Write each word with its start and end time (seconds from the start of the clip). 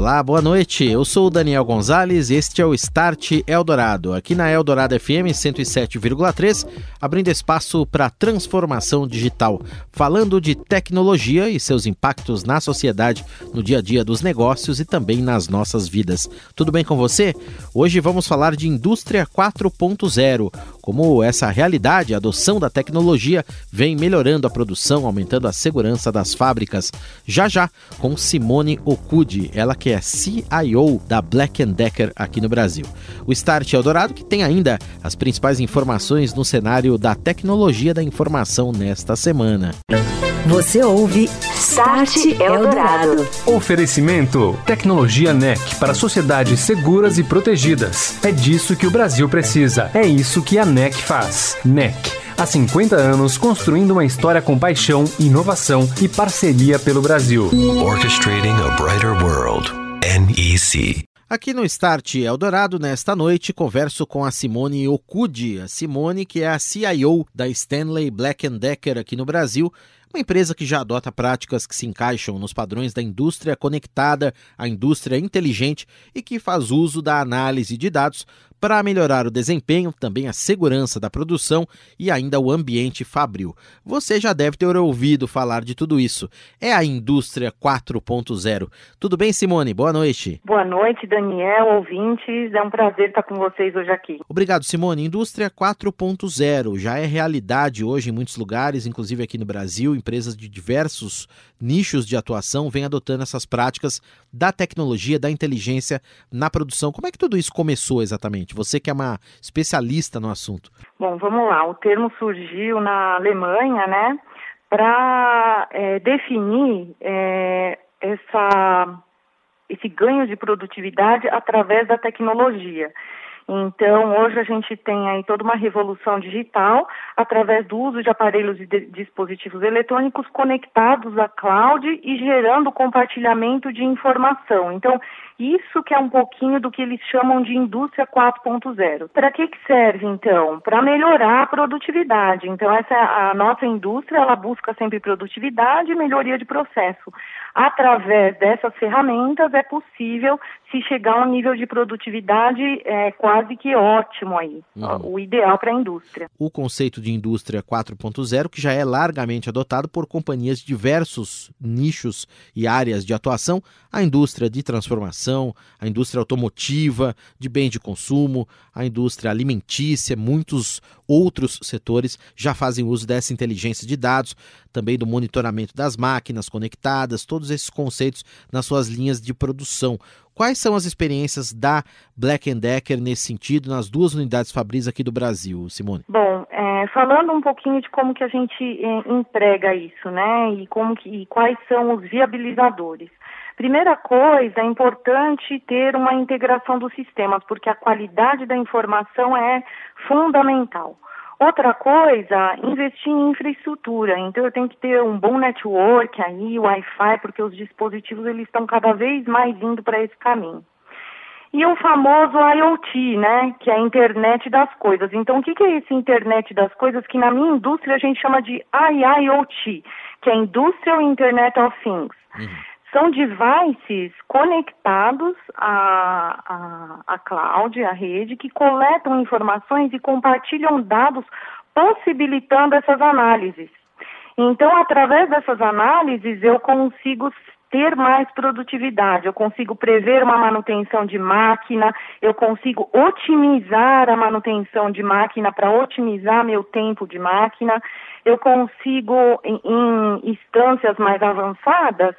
Olá, 0.00 0.22
boa 0.22 0.40
noite. 0.40 0.82
Eu 0.86 1.04
sou 1.04 1.26
o 1.26 1.30
Daniel 1.30 1.62
Gonzalez 1.62 2.30
e 2.30 2.34
este 2.34 2.62
é 2.62 2.64
o 2.64 2.72
Start 2.72 3.32
Eldorado, 3.46 4.14
aqui 4.14 4.34
na 4.34 4.50
Eldorado 4.50 4.98
FM 4.98 5.28
107,3, 5.28 6.66
abrindo 6.98 7.28
espaço 7.28 7.84
para 7.84 8.08
transformação 8.08 9.06
digital, 9.06 9.60
falando 9.92 10.40
de 10.40 10.54
tecnologia 10.54 11.50
e 11.50 11.60
seus 11.60 11.84
impactos 11.84 12.44
na 12.44 12.62
sociedade, 12.62 13.22
no 13.52 13.62
dia 13.62 13.76
a 13.76 13.82
dia 13.82 14.02
dos 14.02 14.22
negócios 14.22 14.80
e 14.80 14.86
também 14.86 15.18
nas 15.18 15.50
nossas 15.50 15.86
vidas. 15.86 16.30
Tudo 16.56 16.72
bem 16.72 16.82
com 16.82 16.96
você? 16.96 17.34
Hoje 17.74 18.00
vamos 18.00 18.26
falar 18.26 18.56
de 18.56 18.66
indústria 18.66 19.26
4.0, 19.26 20.50
como 20.90 21.22
essa 21.22 21.48
realidade, 21.48 22.12
a 22.12 22.16
adoção 22.16 22.58
da 22.58 22.68
tecnologia 22.68 23.44
vem 23.70 23.94
melhorando 23.94 24.48
a 24.48 24.50
produção, 24.50 25.06
aumentando 25.06 25.46
a 25.46 25.52
segurança 25.52 26.10
das 26.10 26.34
fábricas. 26.34 26.90
Já 27.24 27.48
já 27.48 27.70
com 28.00 28.16
Simone 28.16 28.80
Okude, 28.84 29.52
ela 29.54 29.76
que 29.76 29.90
é 29.90 30.00
CIO 30.00 31.00
da 31.06 31.22
Black 31.22 31.64
Decker 31.64 32.10
aqui 32.16 32.40
no 32.40 32.48
Brasil. 32.48 32.84
O 33.24 33.30
Start 33.30 33.72
Eldorado 33.72 34.12
que 34.12 34.24
tem 34.24 34.42
ainda 34.42 34.80
as 35.00 35.14
principais 35.14 35.60
informações 35.60 36.34
no 36.34 36.44
cenário 36.44 36.98
da 36.98 37.14
tecnologia 37.14 37.94
da 37.94 38.02
informação 38.02 38.72
nesta 38.72 39.14
semana. 39.14 39.70
Você 40.46 40.82
ouve 40.82 41.28
Start 41.54 42.16
Eldorado. 42.40 43.28
Oferecimento 43.46 44.58
Tecnologia 44.64 45.34
NEC 45.34 45.76
para 45.76 45.94
sociedades 45.94 46.60
seguras 46.60 47.18
e 47.18 47.24
protegidas. 47.24 48.16
É 48.24 48.32
disso 48.32 48.74
que 48.74 48.86
o 48.86 48.90
Brasil 48.90 49.28
precisa. 49.28 49.90
É 49.94 50.06
isso 50.06 50.42
que 50.42 50.58
a 50.58 50.64
NEC 50.64 50.94
faz. 50.94 51.56
NEC 51.64 51.94
há 52.36 52.46
50 52.46 52.96
anos 52.96 53.36
construindo 53.36 53.90
uma 53.90 54.04
história 54.04 54.40
com 54.40 54.58
paixão, 54.58 55.04
inovação 55.18 55.88
e 56.00 56.08
parceria 56.08 56.78
pelo 56.78 57.02
Brasil. 57.02 57.50
Orchestrating 57.84 58.48
a 58.48 58.76
Brighter 58.76 59.22
World. 59.22 59.70
NEC. 60.02 61.04
Aqui 61.28 61.54
no 61.54 61.64
Start 61.64 62.16
Eldorado, 62.16 62.80
nesta 62.80 63.14
noite, 63.14 63.52
converso 63.52 64.04
com 64.04 64.24
a 64.24 64.32
Simone 64.32 64.88
Okude. 64.88 65.60
A 65.60 65.68
Simone, 65.68 66.26
que 66.26 66.42
é 66.42 66.48
a 66.48 66.58
CIO 66.58 67.24
da 67.32 67.46
Stanley 67.46 68.10
Black 68.10 68.48
Decker 68.48 68.98
aqui 68.98 69.14
no 69.14 69.24
Brasil, 69.24 69.72
uma 70.12 70.20
empresa 70.20 70.54
que 70.54 70.66
já 70.66 70.80
adota 70.80 71.12
práticas 71.12 71.66
que 71.66 71.74
se 71.74 71.86
encaixam 71.86 72.38
nos 72.38 72.52
padrões 72.52 72.92
da 72.92 73.00
indústria 73.00 73.56
conectada, 73.56 74.34
a 74.58 74.66
indústria 74.66 75.16
inteligente 75.16 75.86
e 76.12 76.20
que 76.20 76.40
faz 76.40 76.72
uso 76.72 77.00
da 77.00 77.20
análise 77.20 77.76
de 77.76 77.88
dados 77.88 78.26
para 78.60 78.82
melhorar 78.82 79.26
o 79.26 79.30
desempenho, 79.30 79.92
também 79.98 80.28
a 80.28 80.32
segurança 80.32 81.00
da 81.00 81.08
produção 81.08 81.66
e 81.98 82.10
ainda 82.10 82.38
o 82.38 82.50
ambiente 82.50 83.04
fabril. 83.04 83.56
Você 83.84 84.20
já 84.20 84.32
deve 84.32 84.56
ter 84.56 84.76
ouvido 84.76 85.26
falar 85.26 85.64
de 85.64 85.74
tudo 85.74 85.98
isso. 85.98 86.28
É 86.60 86.72
a 86.72 86.84
indústria 86.84 87.50
4.0. 87.50 88.68
Tudo 88.98 89.16
bem, 89.16 89.32
Simone? 89.32 89.72
Boa 89.72 89.92
noite. 89.92 90.40
Boa 90.44 90.64
noite, 90.64 91.06
Daniel, 91.06 91.76
ouvintes. 91.76 92.52
É 92.52 92.62
um 92.62 92.70
prazer 92.70 93.08
estar 93.08 93.22
com 93.22 93.36
vocês 93.36 93.74
hoje 93.74 93.90
aqui. 93.90 94.18
Obrigado, 94.28 94.64
Simone. 94.64 95.04
Indústria 95.04 95.50
4.0 95.50 96.78
já 96.78 96.98
é 96.98 97.06
realidade 97.06 97.82
hoje 97.82 98.10
em 98.10 98.12
muitos 98.12 98.36
lugares, 98.36 98.86
inclusive 98.86 99.22
aqui 99.22 99.38
no 99.38 99.46
Brasil. 99.46 99.94
Empresas 99.96 100.36
de 100.36 100.48
diversos 100.48 101.26
nichos 101.60 102.06
de 102.06 102.16
atuação 102.16 102.68
vêm 102.70 102.84
adotando 102.84 103.22
essas 103.22 103.46
práticas 103.46 104.00
da 104.32 104.52
tecnologia, 104.52 105.18
da 105.18 105.30
inteligência 105.30 106.00
na 106.30 106.50
produção. 106.50 106.92
Como 106.92 107.06
é 107.06 107.10
que 107.10 107.18
tudo 107.18 107.36
isso 107.36 107.52
começou 107.52 108.02
exatamente? 108.02 108.49
Você 108.54 108.80
que 108.80 108.90
é 108.90 108.92
uma 108.92 109.18
especialista 109.40 110.20
no 110.20 110.30
assunto. 110.30 110.70
Bom, 110.98 111.16
vamos 111.16 111.48
lá. 111.48 111.66
O 111.66 111.74
termo 111.74 112.12
surgiu 112.18 112.80
na 112.80 113.16
Alemanha, 113.16 113.86
né, 113.86 114.18
para 114.68 115.68
é, 115.72 115.98
definir 115.98 116.94
é, 117.00 117.78
essa, 118.00 119.02
esse 119.68 119.88
ganho 119.88 120.26
de 120.26 120.36
produtividade 120.36 121.28
através 121.28 121.88
da 121.88 121.98
tecnologia. 121.98 122.92
Então, 123.52 124.16
hoje 124.16 124.38
a 124.38 124.44
gente 124.44 124.76
tem 124.76 125.10
aí 125.10 125.24
toda 125.24 125.42
uma 125.42 125.56
revolução 125.56 126.20
digital 126.20 126.86
através 127.16 127.66
do 127.66 127.76
uso 127.76 128.00
de 128.00 128.08
aparelhos 128.08 128.60
e 128.60 128.66
de 128.66 128.86
dispositivos 128.86 129.60
eletrônicos 129.60 130.24
conectados 130.28 131.18
à 131.18 131.28
cloud 131.28 131.84
e 131.84 132.16
gerando 132.18 132.70
compartilhamento 132.70 133.72
de 133.72 133.82
informação. 133.82 134.70
Então, 134.72 135.00
isso 135.40 135.82
que 135.82 135.94
é 135.94 135.98
um 135.98 136.08
pouquinho 136.08 136.60
do 136.60 136.70
que 136.70 136.82
eles 136.82 137.00
chamam 137.10 137.42
de 137.42 137.56
indústria 137.56 138.06
4.0. 138.06 139.08
Para 139.08 139.30
que, 139.30 139.48
que 139.48 139.58
serve, 139.66 140.06
então? 140.06 140.60
Para 140.60 140.82
melhorar 140.82 141.42
a 141.42 141.46
produtividade. 141.46 142.48
Então, 142.48 142.70
essa 142.72 142.94
a 142.94 143.34
nossa 143.34 143.64
indústria, 143.64 144.18
ela 144.18 144.36
busca 144.36 144.74
sempre 144.74 145.00
produtividade 145.00 145.90
e 145.90 145.94
melhoria 145.94 146.38
de 146.38 146.44
processo. 146.44 147.12
Através 147.54 148.38
dessas 148.38 148.74
ferramentas 148.76 149.52
é 149.54 149.62
possível 149.62 150.38
se 150.70 150.80
chegar 150.82 151.14
a 151.14 151.26
um 151.26 151.30
nível 151.30 151.56
de 151.56 151.66
produtividade 151.66 152.62
é, 152.84 153.10
quase 153.12 153.56
que 153.56 153.74
ótimo 153.74 154.38
aí, 154.38 154.62
uhum. 154.76 155.14
o 155.14 155.18
ideal 155.18 155.58
para 155.58 155.72
a 155.72 155.74
indústria. 155.74 156.28
O 156.38 156.50
conceito 156.50 157.00
de 157.00 157.10
indústria 157.10 157.62
4.0, 157.62 158.48
que 158.48 158.60
já 158.60 158.72
é 158.72 158.84
largamente 158.84 159.48
adotado 159.48 159.88
por 159.88 160.06
companhias 160.06 160.60
de 160.60 160.66
diversos 160.66 161.50
nichos 161.60 162.26
e 162.54 162.66
áreas 162.66 163.04
de 163.04 163.12
atuação, 163.12 163.60
a 163.92 164.02
indústria 164.02 164.48
de 164.48 164.62
transformação 164.62 165.29
a 165.78 165.86
indústria 165.86 166.20
automotiva, 166.20 167.14
de 167.38 167.48
bens 167.48 167.70
de 167.70 167.80
consumo, 167.80 168.48
a 168.74 168.84
indústria 168.84 169.30
alimentícia, 169.30 170.16
muitos 170.16 170.80
outros 171.06 171.58
setores 171.62 172.18
já 172.36 172.54
fazem 172.54 172.84
uso 172.84 173.06
dessa 173.06 173.32
inteligência 173.32 173.86
de 173.86 173.96
dados, 173.96 174.36
também 174.72 174.96
do 174.96 175.06
monitoramento 175.06 175.74
das 175.74 175.96
máquinas 175.96 176.48
conectadas, 176.48 177.24
todos 177.24 177.50
esses 177.50 177.70
conceitos 177.70 178.24
nas 178.52 178.66
suas 178.66 178.88
linhas 178.88 179.20
de 179.20 179.34
produção. 179.34 179.98
Quais 180.34 180.58
são 180.58 180.74
as 180.74 180.84
experiências 180.84 181.52
da 181.52 181.82
Black 182.16 182.54
Decker 182.54 182.98
nesse 182.98 183.26
sentido, 183.26 183.68
nas 183.68 183.90
duas 183.90 184.14
unidades 184.14 184.50
Fabris 184.50 184.88
aqui 184.88 185.02
do 185.02 185.12
Brasil, 185.12 185.68
Simone? 185.68 186.04
Bom, 186.08 186.46
é, 186.50 186.86
falando 186.94 187.32
um 187.32 187.42
pouquinho 187.42 187.80
de 187.82 187.90
como 187.90 188.14
que 188.14 188.24
a 188.24 188.28
gente 188.28 188.64
é, 188.82 189.12
entrega 189.12 189.74
isso, 189.74 190.10
né, 190.10 190.54
e 190.54 190.66
como 190.68 190.94
que, 190.96 191.10
e 191.10 191.26
quais 191.26 191.58
são 191.68 191.94
os 191.94 192.08
viabilizadores. 192.08 193.10
Primeira 193.60 193.94
coisa, 193.94 194.62
é 194.62 194.64
importante 194.64 195.60
ter 195.66 195.94
uma 195.94 196.14
integração 196.14 196.78
dos 196.78 196.94
sistemas, 196.94 197.44
porque 197.44 197.68
a 197.68 197.74
qualidade 197.74 198.46
da 198.46 198.56
informação 198.56 199.36
é 199.36 199.62
fundamental. 200.08 200.96
Outra 201.38 201.74
coisa, 201.74 202.56
investir 202.62 203.12
em 203.12 203.32
infraestrutura. 203.32 204.18
Então 204.18 204.46
eu 204.46 204.50
tenho 204.50 204.66
que 204.66 204.78
ter 204.78 205.02
um 205.02 205.18
bom 205.18 205.36
network 205.36 206.22
aí, 206.22 206.58
Wi-Fi, 206.58 207.18
porque 207.20 207.42
os 207.42 207.54
dispositivos 207.54 208.24
eles 208.24 208.46
estão 208.46 208.64
cada 208.64 208.94
vez 208.94 209.26
mais 209.26 209.54
indo 209.60 209.82
para 209.82 210.02
esse 210.02 210.16
caminho. 210.16 210.64
E 211.52 211.66
o 211.66 211.76
famoso 211.76 212.38
IoT, 212.38 213.18
né, 213.18 213.54
que 213.60 213.70
é 213.70 213.74
a 213.74 213.80
internet 213.80 214.48
das 214.48 214.74
coisas. 214.76 215.12
Então 215.12 215.40
o 215.40 215.42
que, 215.42 215.52
é 215.62 215.76
esse 215.76 215.92
internet 215.92 216.54
das 216.54 216.72
coisas 216.76 217.06
que 217.08 217.18
na 217.18 217.30
minha 217.30 217.56
indústria 217.56 217.96
a 217.96 217.98
gente 217.98 218.22
chama 218.22 218.40
de 218.40 218.64
IIoT, 218.72 219.84
que 220.22 220.30
é 220.30 220.34
Industrial 220.34 221.02
Internet 221.02 221.60
of 221.60 221.76
Things. 221.84 222.16
Uhum 222.38 222.69
são 222.92 223.10
devices 223.10 224.12
conectados 224.28 225.36
à, 225.56 226.38
à, 226.46 227.14
à 227.14 227.18
cloud, 227.18 227.82
à 227.84 227.92
rede, 227.92 228.36
que 228.36 228.50
coletam 228.50 229.20
informações 229.20 229.92
e 229.92 229.98
compartilham 229.98 230.82
dados, 230.82 231.24
possibilitando 231.74 232.74
essas 232.74 233.00
análises. 233.00 233.70
Então, 234.36 234.74
através 234.76 235.28
dessas 235.28 235.60
análises, 235.60 236.42
eu 236.42 236.58
consigo 236.58 237.32
ter 237.70 237.94
mais 237.94 238.28
produtividade, 238.32 239.26
eu 239.26 239.32
consigo 239.32 239.76
prever 239.76 240.24
uma 240.24 240.36
manutenção 240.36 241.06
de 241.06 241.18
máquina, 241.18 241.94
eu 242.20 242.34
consigo 242.34 242.90
otimizar 242.92 244.10
a 244.10 244.16
manutenção 244.16 244.90
de 244.90 245.02
máquina 245.02 245.52
para 245.52 245.70
otimizar 245.70 246.44
meu 246.44 246.64
tempo 246.64 247.06
de 247.06 247.18
máquina, 247.18 247.80
eu 248.24 248.36
consigo, 248.38 249.40
em, 249.44 249.60
em 249.64 250.30
instâncias 250.30 250.96
mais 250.98 251.22
avançadas, 251.22 252.16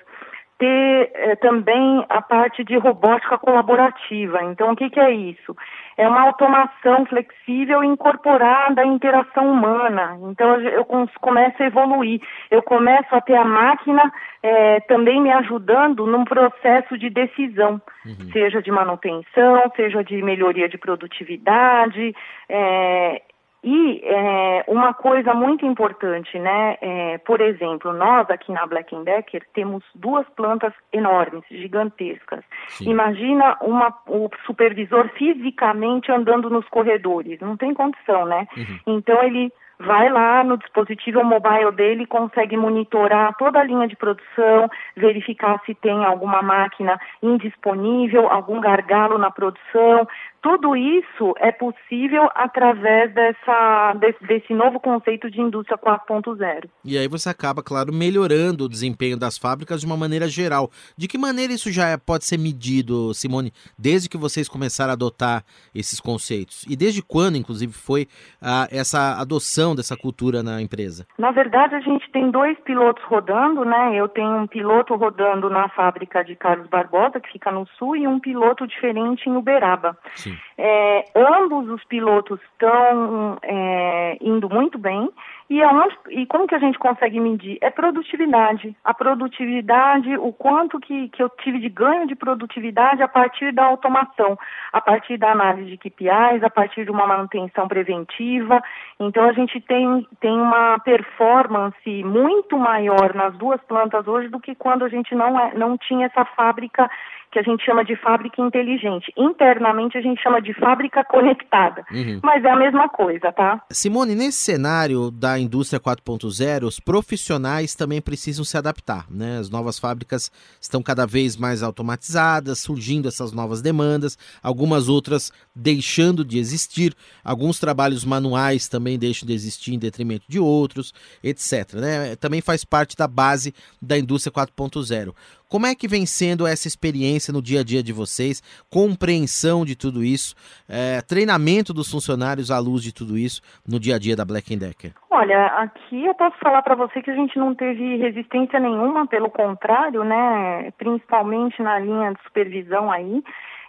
ter 0.61 1.11
eh, 1.15 1.35
também 1.37 2.05
a 2.07 2.21
parte 2.21 2.63
de 2.63 2.77
robótica 2.77 3.35
colaborativa. 3.39 4.43
Então, 4.43 4.71
o 4.71 4.75
que, 4.75 4.91
que, 4.91 4.99
é 4.99 5.09
isso? 5.09 5.55
É 5.97 6.07
uma 6.07 6.21
automação 6.21 7.03
flexível 7.07 7.83
incorporada 7.83 8.83
à 8.83 8.85
interação 8.85 9.51
humana. 9.51 10.19
Então, 10.29 10.61
eu 10.61 10.85
começo 11.19 11.63
a 11.63 11.65
evoluir. 11.65 12.21
Eu 12.51 12.61
começo 12.61 13.07
a 13.09 13.21
ter 13.21 13.35
a 13.35 13.43
máquina 13.43 14.13
eh, 14.43 14.81
também 14.81 15.19
me 15.19 15.31
ajudando 15.31 16.05
num 16.05 16.25
processo 16.25 16.95
de 16.95 17.09
decisão, 17.09 17.81
uhum. 18.05 18.31
seja 18.31 18.61
de 18.61 18.71
manutenção, 18.71 19.71
seja 19.75 20.03
de 20.03 20.21
melhoria 20.21 20.69
de 20.69 20.77
produtividade. 20.77 22.13
Eh, 22.47 23.21
E 23.63 24.01
é, 24.03 24.63
uma 24.67 24.91
coisa 24.91 25.35
muito 25.35 25.65
importante, 25.65 26.39
né? 26.39 26.77
É, 26.81 27.17
por 27.19 27.39
exemplo, 27.39 27.93
nós 27.93 28.27
aqui 28.29 28.51
na 28.51 28.65
Black 28.65 28.95
Decker 29.03 29.43
temos 29.53 29.83
duas 29.93 30.27
plantas 30.29 30.73
enormes, 30.91 31.43
gigantescas. 31.49 32.43
Sim. 32.69 32.89
Imagina 32.89 33.57
uma, 33.61 33.95
o 34.07 34.29
supervisor 34.47 35.09
fisicamente 35.09 36.11
andando 36.11 36.49
nos 36.49 36.67
corredores, 36.69 37.39
não 37.39 37.55
tem 37.55 37.71
condição, 37.73 38.25
né? 38.25 38.47
Uhum. 38.57 38.97
Então 38.97 39.21
ele 39.23 39.51
vai 39.81 40.09
lá 40.09 40.43
no 40.43 40.57
dispositivo 40.57 41.23
mobile 41.23 41.71
dele, 41.71 42.05
consegue 42.05 42.55
monitorar 42.55 43.35
toda 43.37 43.59
a 43.59 43.63
linha 43.63 43.87
de 43.87 43.95
produção, 43.95 44.69
verificar 44.95 45.59
se 45.65 45.73
tem 45.75 46.05
alguma 46.05 46.41
máquina 46.41 46.99
indisponível, 47.21 48.27
algum 48.29 48.59
gargalo 48.61 49.17
na 49.17 49.31
produção, 49.31 50.07
tudo 50.41 50.75
isso 50.75 51.33
é 51.38 51.51
possível 51.51 52.27
através 52.33 53.13
dessa, 53.13 53.93
desse, 53.99 54.25
desse 54.25 54.53
novo 54.53 54.79
conceito 54.79 55.29
de 55.29 55.39
indústria 55.39 55.77
4.0. 55.77 56.67
E 56.83 56.97
aí 56.97 57.07
você 57.07 57.29
acaba, 57.29 57.61
claro, 57.61 57.93
melhorando 57.93 58.65
o 58.65 58.69
desempenho 58.69 59.17
das 59.17 59.38
fábricas 59.38 59.81
de 59.81 59.85
uma 59.85 59.95
maneira 59.95 60.27
geral. 60.27 60.69
De 60.97 61.07
que 61.07 61.17
maneira 61.17 61.53
isso 61.53 61.71
já 61.71 61.89
é, 61.89 61.97
pode 61.97 62.25
ser 62.25 62.38
medido, 62.38 63.13
Simone, 63.13 63.53
desde 63.77 64.09
que 64.09 64.17
vocês 64.17 64.49
começaram 64.49 64.89
a 64.89 64.93
adotar 64.93 65.43
esses 65.75 65.99
conceitos? 65.99 66.65
E 66.67 66.75
desde 66.75 67.03
quando, 67.03 67.37
inclusive, 67.37 67.71
foi 67.71 68.07
ah, 68.41 68.67
essa 68.71 69.21
adoção 69.21 69.75
dessa 69.75 69.95
cultura 69.95 70.41
na 70.41 70.59
empresa? 70.59 71.05
Na 71.19 71.29
verdade, 71.29 71.75
a 71.75 71.81
gente 71.81 72.09
tem 72.11 72.31
dois 72.31 72.57
pilotos 72.61 73.03
rodando, 73.03 73.63
né? 73.63 73.95
Eu 73.95 74.09
tenho 74.09 74.37
um 74.37 74.47
piloto 74.47 74.95
rodando 74.95 75.49
na 75.49 75.69
fábrica 75.69 76.23
de 76.23 76.35
Carlos 76.35 76.67
Barbosa, 76.67 77.19
que 77.19 77.31
fica 77.31 77.51
no 77.51 77.67
sul, 77.77 77.95
e 77.95 78.07
um 78.07 78.19
piloto 78.19 78.65
diferente 78.65 79.29
em 79.29 79.35
Uberaba. 79.35 79.95
Sim. 80.15 80.31
É, 80.57 81.06
ambos 81.16 81.69
os 81.69 81.83
pilotos 81.86 82.39
estão 82.54 83.38
é, 83.42 84.18
indo 84.22 84.50
muito 84.50 84.78
bem. 84.78 85.10
E, 85.51 85.62
aonde, 85.62 85.94
e 86.12 86.25
como 86.27 86.48
que 86.48 86.56
a 86.56 86.59
gente 86.59 86.80
consegue 86.80 87.19
medir? 87.19 87.57
É 87.59 87.69
produtividade. 87.69 88.74
A 88.86 88.94
produtividade, 88.94 90.15
o 90.15 90.31
quanto 90.31 90.80
que, 90.80 91.09
que 91.09 91.21
eu 91.21 91.27
tive 91.44 91.59
de 91.59 91.68
ganho 91.68 92.07
de 92.07 92.15
produtividade 92.15 93.03
a 93.03 93.07
partir 93.09 93.51
da 93.51 93.65
automação, 93.65 94.39
a 94.71 94.80
partir 94.80 95.18
da 95.18 95.33
análise 95.33 95.71
de 95.71 95.77
KPIs, 95.77 96.42
a 96.42 96.50
partir 96.50 96.86
de 96.86 96.92
uma 96.92 97.06
manutenção 97.06 97.68
preventiva. 97.68 98.63
Então, 98.98 99.25
a 99.25 99.33
gente 99.33 99.59
tem, 99.59 100.07
tem 100.21 100.31
uma 100.31 100.80
performance 100.80 102.01
muito 102.06 102.57
maior 102.57 103.13
nas 103.13 103.38
duas 103.38 103.59
plantas 103.63 104.07
hoje 104.07 104.30
do 104.30 104.39
que 104.39 104.56
quando 104.56 104.86
a 104.86 104.88
gente 104.88 105.13
não, 105.13 105.38
é, 105.38 105.54
não 105.54 105.77
tinha 105.77 106.06
essa 106.06 106.24
fábrica 106.24 106.89
que 107.31 107.39
a 107.39 107.42
gente 107.42 107.63
chama 107.63 107.83
de 107.86 107.95
fábrica 107.95 108.42
inteligente. 108.42 109.12
Internamente 109.18 109.97
a 109.97 110.01
gente 110.01 110.21
chama 110.21 110.42
de 110.42 110.54
fábrica 110.54 111.04
conectada. 111.04 111.86
Uhum. 111.89 112.19
Mas 112.21 112.44
é 112.44 112.50
a 112.50 112.57
mesma 112.57 112.89
coisa, 112.89 113.31
tá? 113.31 113.62
Simone, 113.71 114.15
nesse 114.15 114.38
cenário 114.38 115.09
da 115.09 115.39
indústria 115.41 115.79
4.0, 115.79 116.63
os 116.63 116.79
profissionais 116.79 117.75
também 117.75 118.01
precisam 118.01 118.45
se 118.45 118.57
adaptar, 118.57 119.05
né? 119.09 119.39
As 119.39 119.49
novas 119.49 119.77
fábricas 119.77 120.31
estão 120.59 120.81
cada 120.81 121.05
vez 121.05 121.35
mais 121.35 121.61
automatizadas, 121.63 122.59
surgindo 122.59 123.07
essas 123.07 123.31
novas 123.31 123.61
demandas, 123.61 124.17
algumas 124.41 124.88
outras 124.88 125.31
deixando 125.56 126.24
de 126.24 126.39
existir, 126.39 126.94
alguns 127.24 127.59
trabalhos 127.59 128.06
manuais 128.06 128.68
também 128.68 128.98
deixam 128.98 129.27
de 129.27 129.33
existir 129.33 129.74
em 129.74 129.80
detrimento 129.80 130.25
de 130.27 130.39
outros, 130.39 130.94
etc. 131.24 131.74
Né? 131.75 132.15
Também 132.15 132.42
faz 132.42 132.63
parte 132.63 132.95
da 132.95 133.07
base 133.07 133.53
da 133.81 133.98
indústria 133.98 134.33
4.0. 134.33 135.13
Como 135.50 135.65
é 135.65 135.75
que 135.75 135.86
vem 135.86 136.06
sendo 136.06 136.48
essa 136.48 136.65
experiência 136.65 137.33
no 137.33 137.42
dia 137.42 137.59
a 137.59 137.63
dia 137.63 137.83
de 137.83 137.92
vocês? 137.92 138.42
Compreensão 138.69 139.65
de 139.65 139.75
tudo 139.75 140.01
isso, 140.01 140.33
é, 140.69 141.01
treinamento 141.01 141.74
dos 141.74 141.92
funcionários 141.92 142.50
à 142.50 142.57
luz 142.57 142.81
de 142.81 142.94
tudo 142.94 143.18
isso 143.18 143.42
no 143.68 143.77
dia 143.77 143.95
a 143.95 144.00
dia 144.00 144.15
da 144.15 144.24
Black 144.24 144.56
Decker? 144.56 144.94
Olha, 145.09 145.47
aqui 145.57 146.06
eu 146.06 146.15
posso 146.15 146.38
falar 146.39 146.62
para 146.62 146.75
você 146.75 147.01
que 147.01 147.12
a 147.12 147.15
gente 147.15 147.38
não 147.38 147.54
teve 147.54 147.97
resistência 147.97 148.62
nenhuma, 148.62 149.06
pelo 149.07 149.30
contrário, 149.30 150.06
né? 150.06 150.71
Principalmente 150.77 151.62
na 151.62 151.77
linha 151.80 152.13
de 152.13 152.24
supervisão 152.24 152.89
aí. 152.89 153.21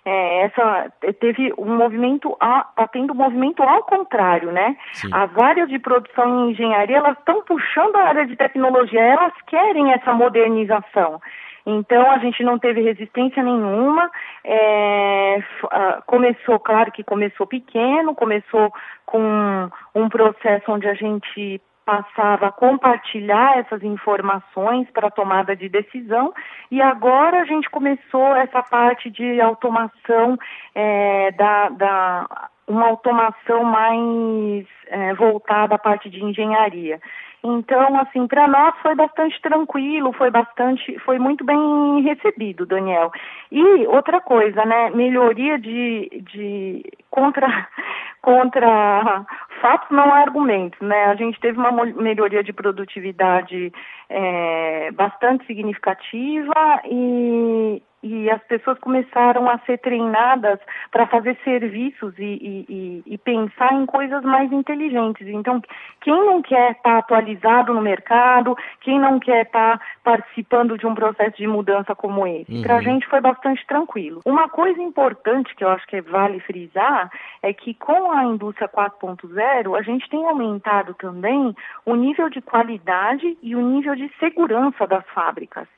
É, 0.05 0.43
essa 0.47 0.93
teve 1.21 1.53
um 1.57 1.77
movimento, 1.77 2.33
está 2.33 2.89
tendo 2.93 3.13
um 3.13 3.17
movimento 3.17 3.63
ao 3.63 3.85
contrário, 3.85 4.51
né? 4.51 4.77
Sim. 4.95 5.09
As 5.13 5.37
áreas 5.39 5.69
de 5.69 5.79
produção 5.79 6.49
e 6.49 6.53
engenharia 6.53 6.97
elas 6.97 7.17
estão 7.19 7.43
puxando 7.43 7.95
a 7.97 8.09
área 8.09 8.27
de 8.27 8.35
tecnologia, 8.35 9.01
elas 9.01 9.33
querem 9.47 9.93
essa 9.93 10.13
modernização. 10.13 11.21
Então 11.65 12.11
a 12.11 12.19
gente 12.19 12.43
não 12.43 12.59
teve 12.59 12.81
resistência 12.81 13.43
nenhuma. 13.43 14.11
É, 14.45 15.39
começou, 16.07 16.59
claro 16.59 16.91
que 16.91 17.05
começou 17.05 17.47
pequeno, 17.47 18.15
começou 18.15 18.73
com 19.07 19.71
um 19.95 20.09
processo 20.09 20.73
onde 20.73 20.89
a 20.89 20.95
gente 20.95 21.61
passava 21.85 22.47
a 22.47 22.53
compartilhar 22.53 23.59
essas 23.59 23.83
informações 23.83 24.89
para 24.91 25.11
tomada 25.11 25.55
de 25.57 25.69
decisão 25.69 26.33
e 26.71 26.81
agora 26.81 27.43
a 27.43 27.45
gente 27.45 27.69
começou 27.71 28.35
essa 28.37 28.63
parte 28.63 29.11
de 29.11 29.41
automação 29.41 30.39
é, 30.75 31.31
da, 31.33 31.69
da 31.71 32.49
uma 32.67 32.87
automação 32.87 33.65
mais 33.65 34.67
é, 34.87 35.15
voltada 35.15 35.75
à 35.75 35.79
parte 35.79 36.09
de 36.09 36.25
engenharia. 36.25 37.01
Então, 37.45 37.99
assim, 38.01 38.27
para 38.29 38.47
nós 38.47 38.73
foi 38.83 38.95
bastante 38.95 39.41
tranquilo, 39.43 40.13
foi 40.13 40.31
bastante, 40.31 40.97
foi 41.01 41.19
muito 41.19 41.45
bem 41.45 42.01
recebido, 42.03 42.65
Daniel. 42.65 43.11
E 43.51 43.87
outra 43.89 44.21
coisa, 44.21 44.65
né, 44.65 44.91
melhoria 44.91 45.59
de, 45.59 46.23
de 46.33 46.85
contra 47.11 47.69
contra 48.23 49.27
fatos 49.61 49.91
não 49.91 50.15
argumentos, 50.15 50.81
né? 50.81 51.07
A 51.07 51.15
gente 51.17 51.39
teve 51.41 51.59
uma 51.59 51.73
melhoria 51.85 52.43
de 52.43 52.53
produtividade 52.53 53.73
é, 54.09 54.91
bastante 54.93 55.45
significativa 55.47 56.81
e, 56.85 57.83
e 58.03 58.31
as 58.31 58.43
pessoas 58.45 58.79
começaram 58.79 59.49
a 59.49 59.59
ser 59.61 59.79
treinadas 59.79 60.59
para 60.91 61.07
fazer 61.07 61.39
serviços 61.45 62.13
e, 62.19 62.67
e, 62.69 63.03
e, 63.07 63.19
pensar 63.19 63.73
em 63.75 63.87
coisas 63.87 64.23
mais 64.25 64.51
inteligentes. 64.53 65.27
Então, 65.29 65.63
quem 66.01 66.15
não 66.15 66.43
quer 66.43 66.73
estar 66.73 66.83
tá 66.83 66.99
atualizado 66.99 67.73
no 67.73 67.81
mercado, 67.81 68.57
quem 68.81 68.99
não 68.99 69.21
quer 69.21 69.47
estar 69.47 69.79
tá 69.79 69.85
participando 70.03 70.77
de 70.77 70.87
um 70.87 70.95
processo 70.95 71.37
de 71.37 71.47
mudança 71.47 71.95
como 71.95 72.27
esse? 72.27 72.53
Uhum. 72.53 72.63
Para 72.63 72.77
a 72.77 72.83
gente 72.83 73.07
foi 73.07 73.21
bastante 73.21 73.65
tranquilo. 73.67 74.21
Uma 74.25 74.49
coisa 74.49 74.83
importante 74.83 75.55
que 75.55 75.65
eu 75.65 75.69
acho 75.69 75.87
que 75.87 76.01
vale 76.01 76.41
frisar 76.41 77.11
é 77.43 77.53
que 77.53 77.75
com 77.75 78.11
a 78.11 78.25
indústria 78.25 78.69
4.0, 78.69 79.79
a 79.79 79.83
gente 79.83 80.09
tem 80.09 80.27
aumentado 80.27 80.95
também 80.95 81.55
o 81.87 81.95
nível 81.95 82.29
de 82.29 82.41
qualidade 82.41 83.39
e 83.43 83.55
o 83.55 83.61
nível 83.61 83.95
de 83.95 84.11
segurança 84.19 84.87
das 84.87 85.07
fábricas. 85.11 85.69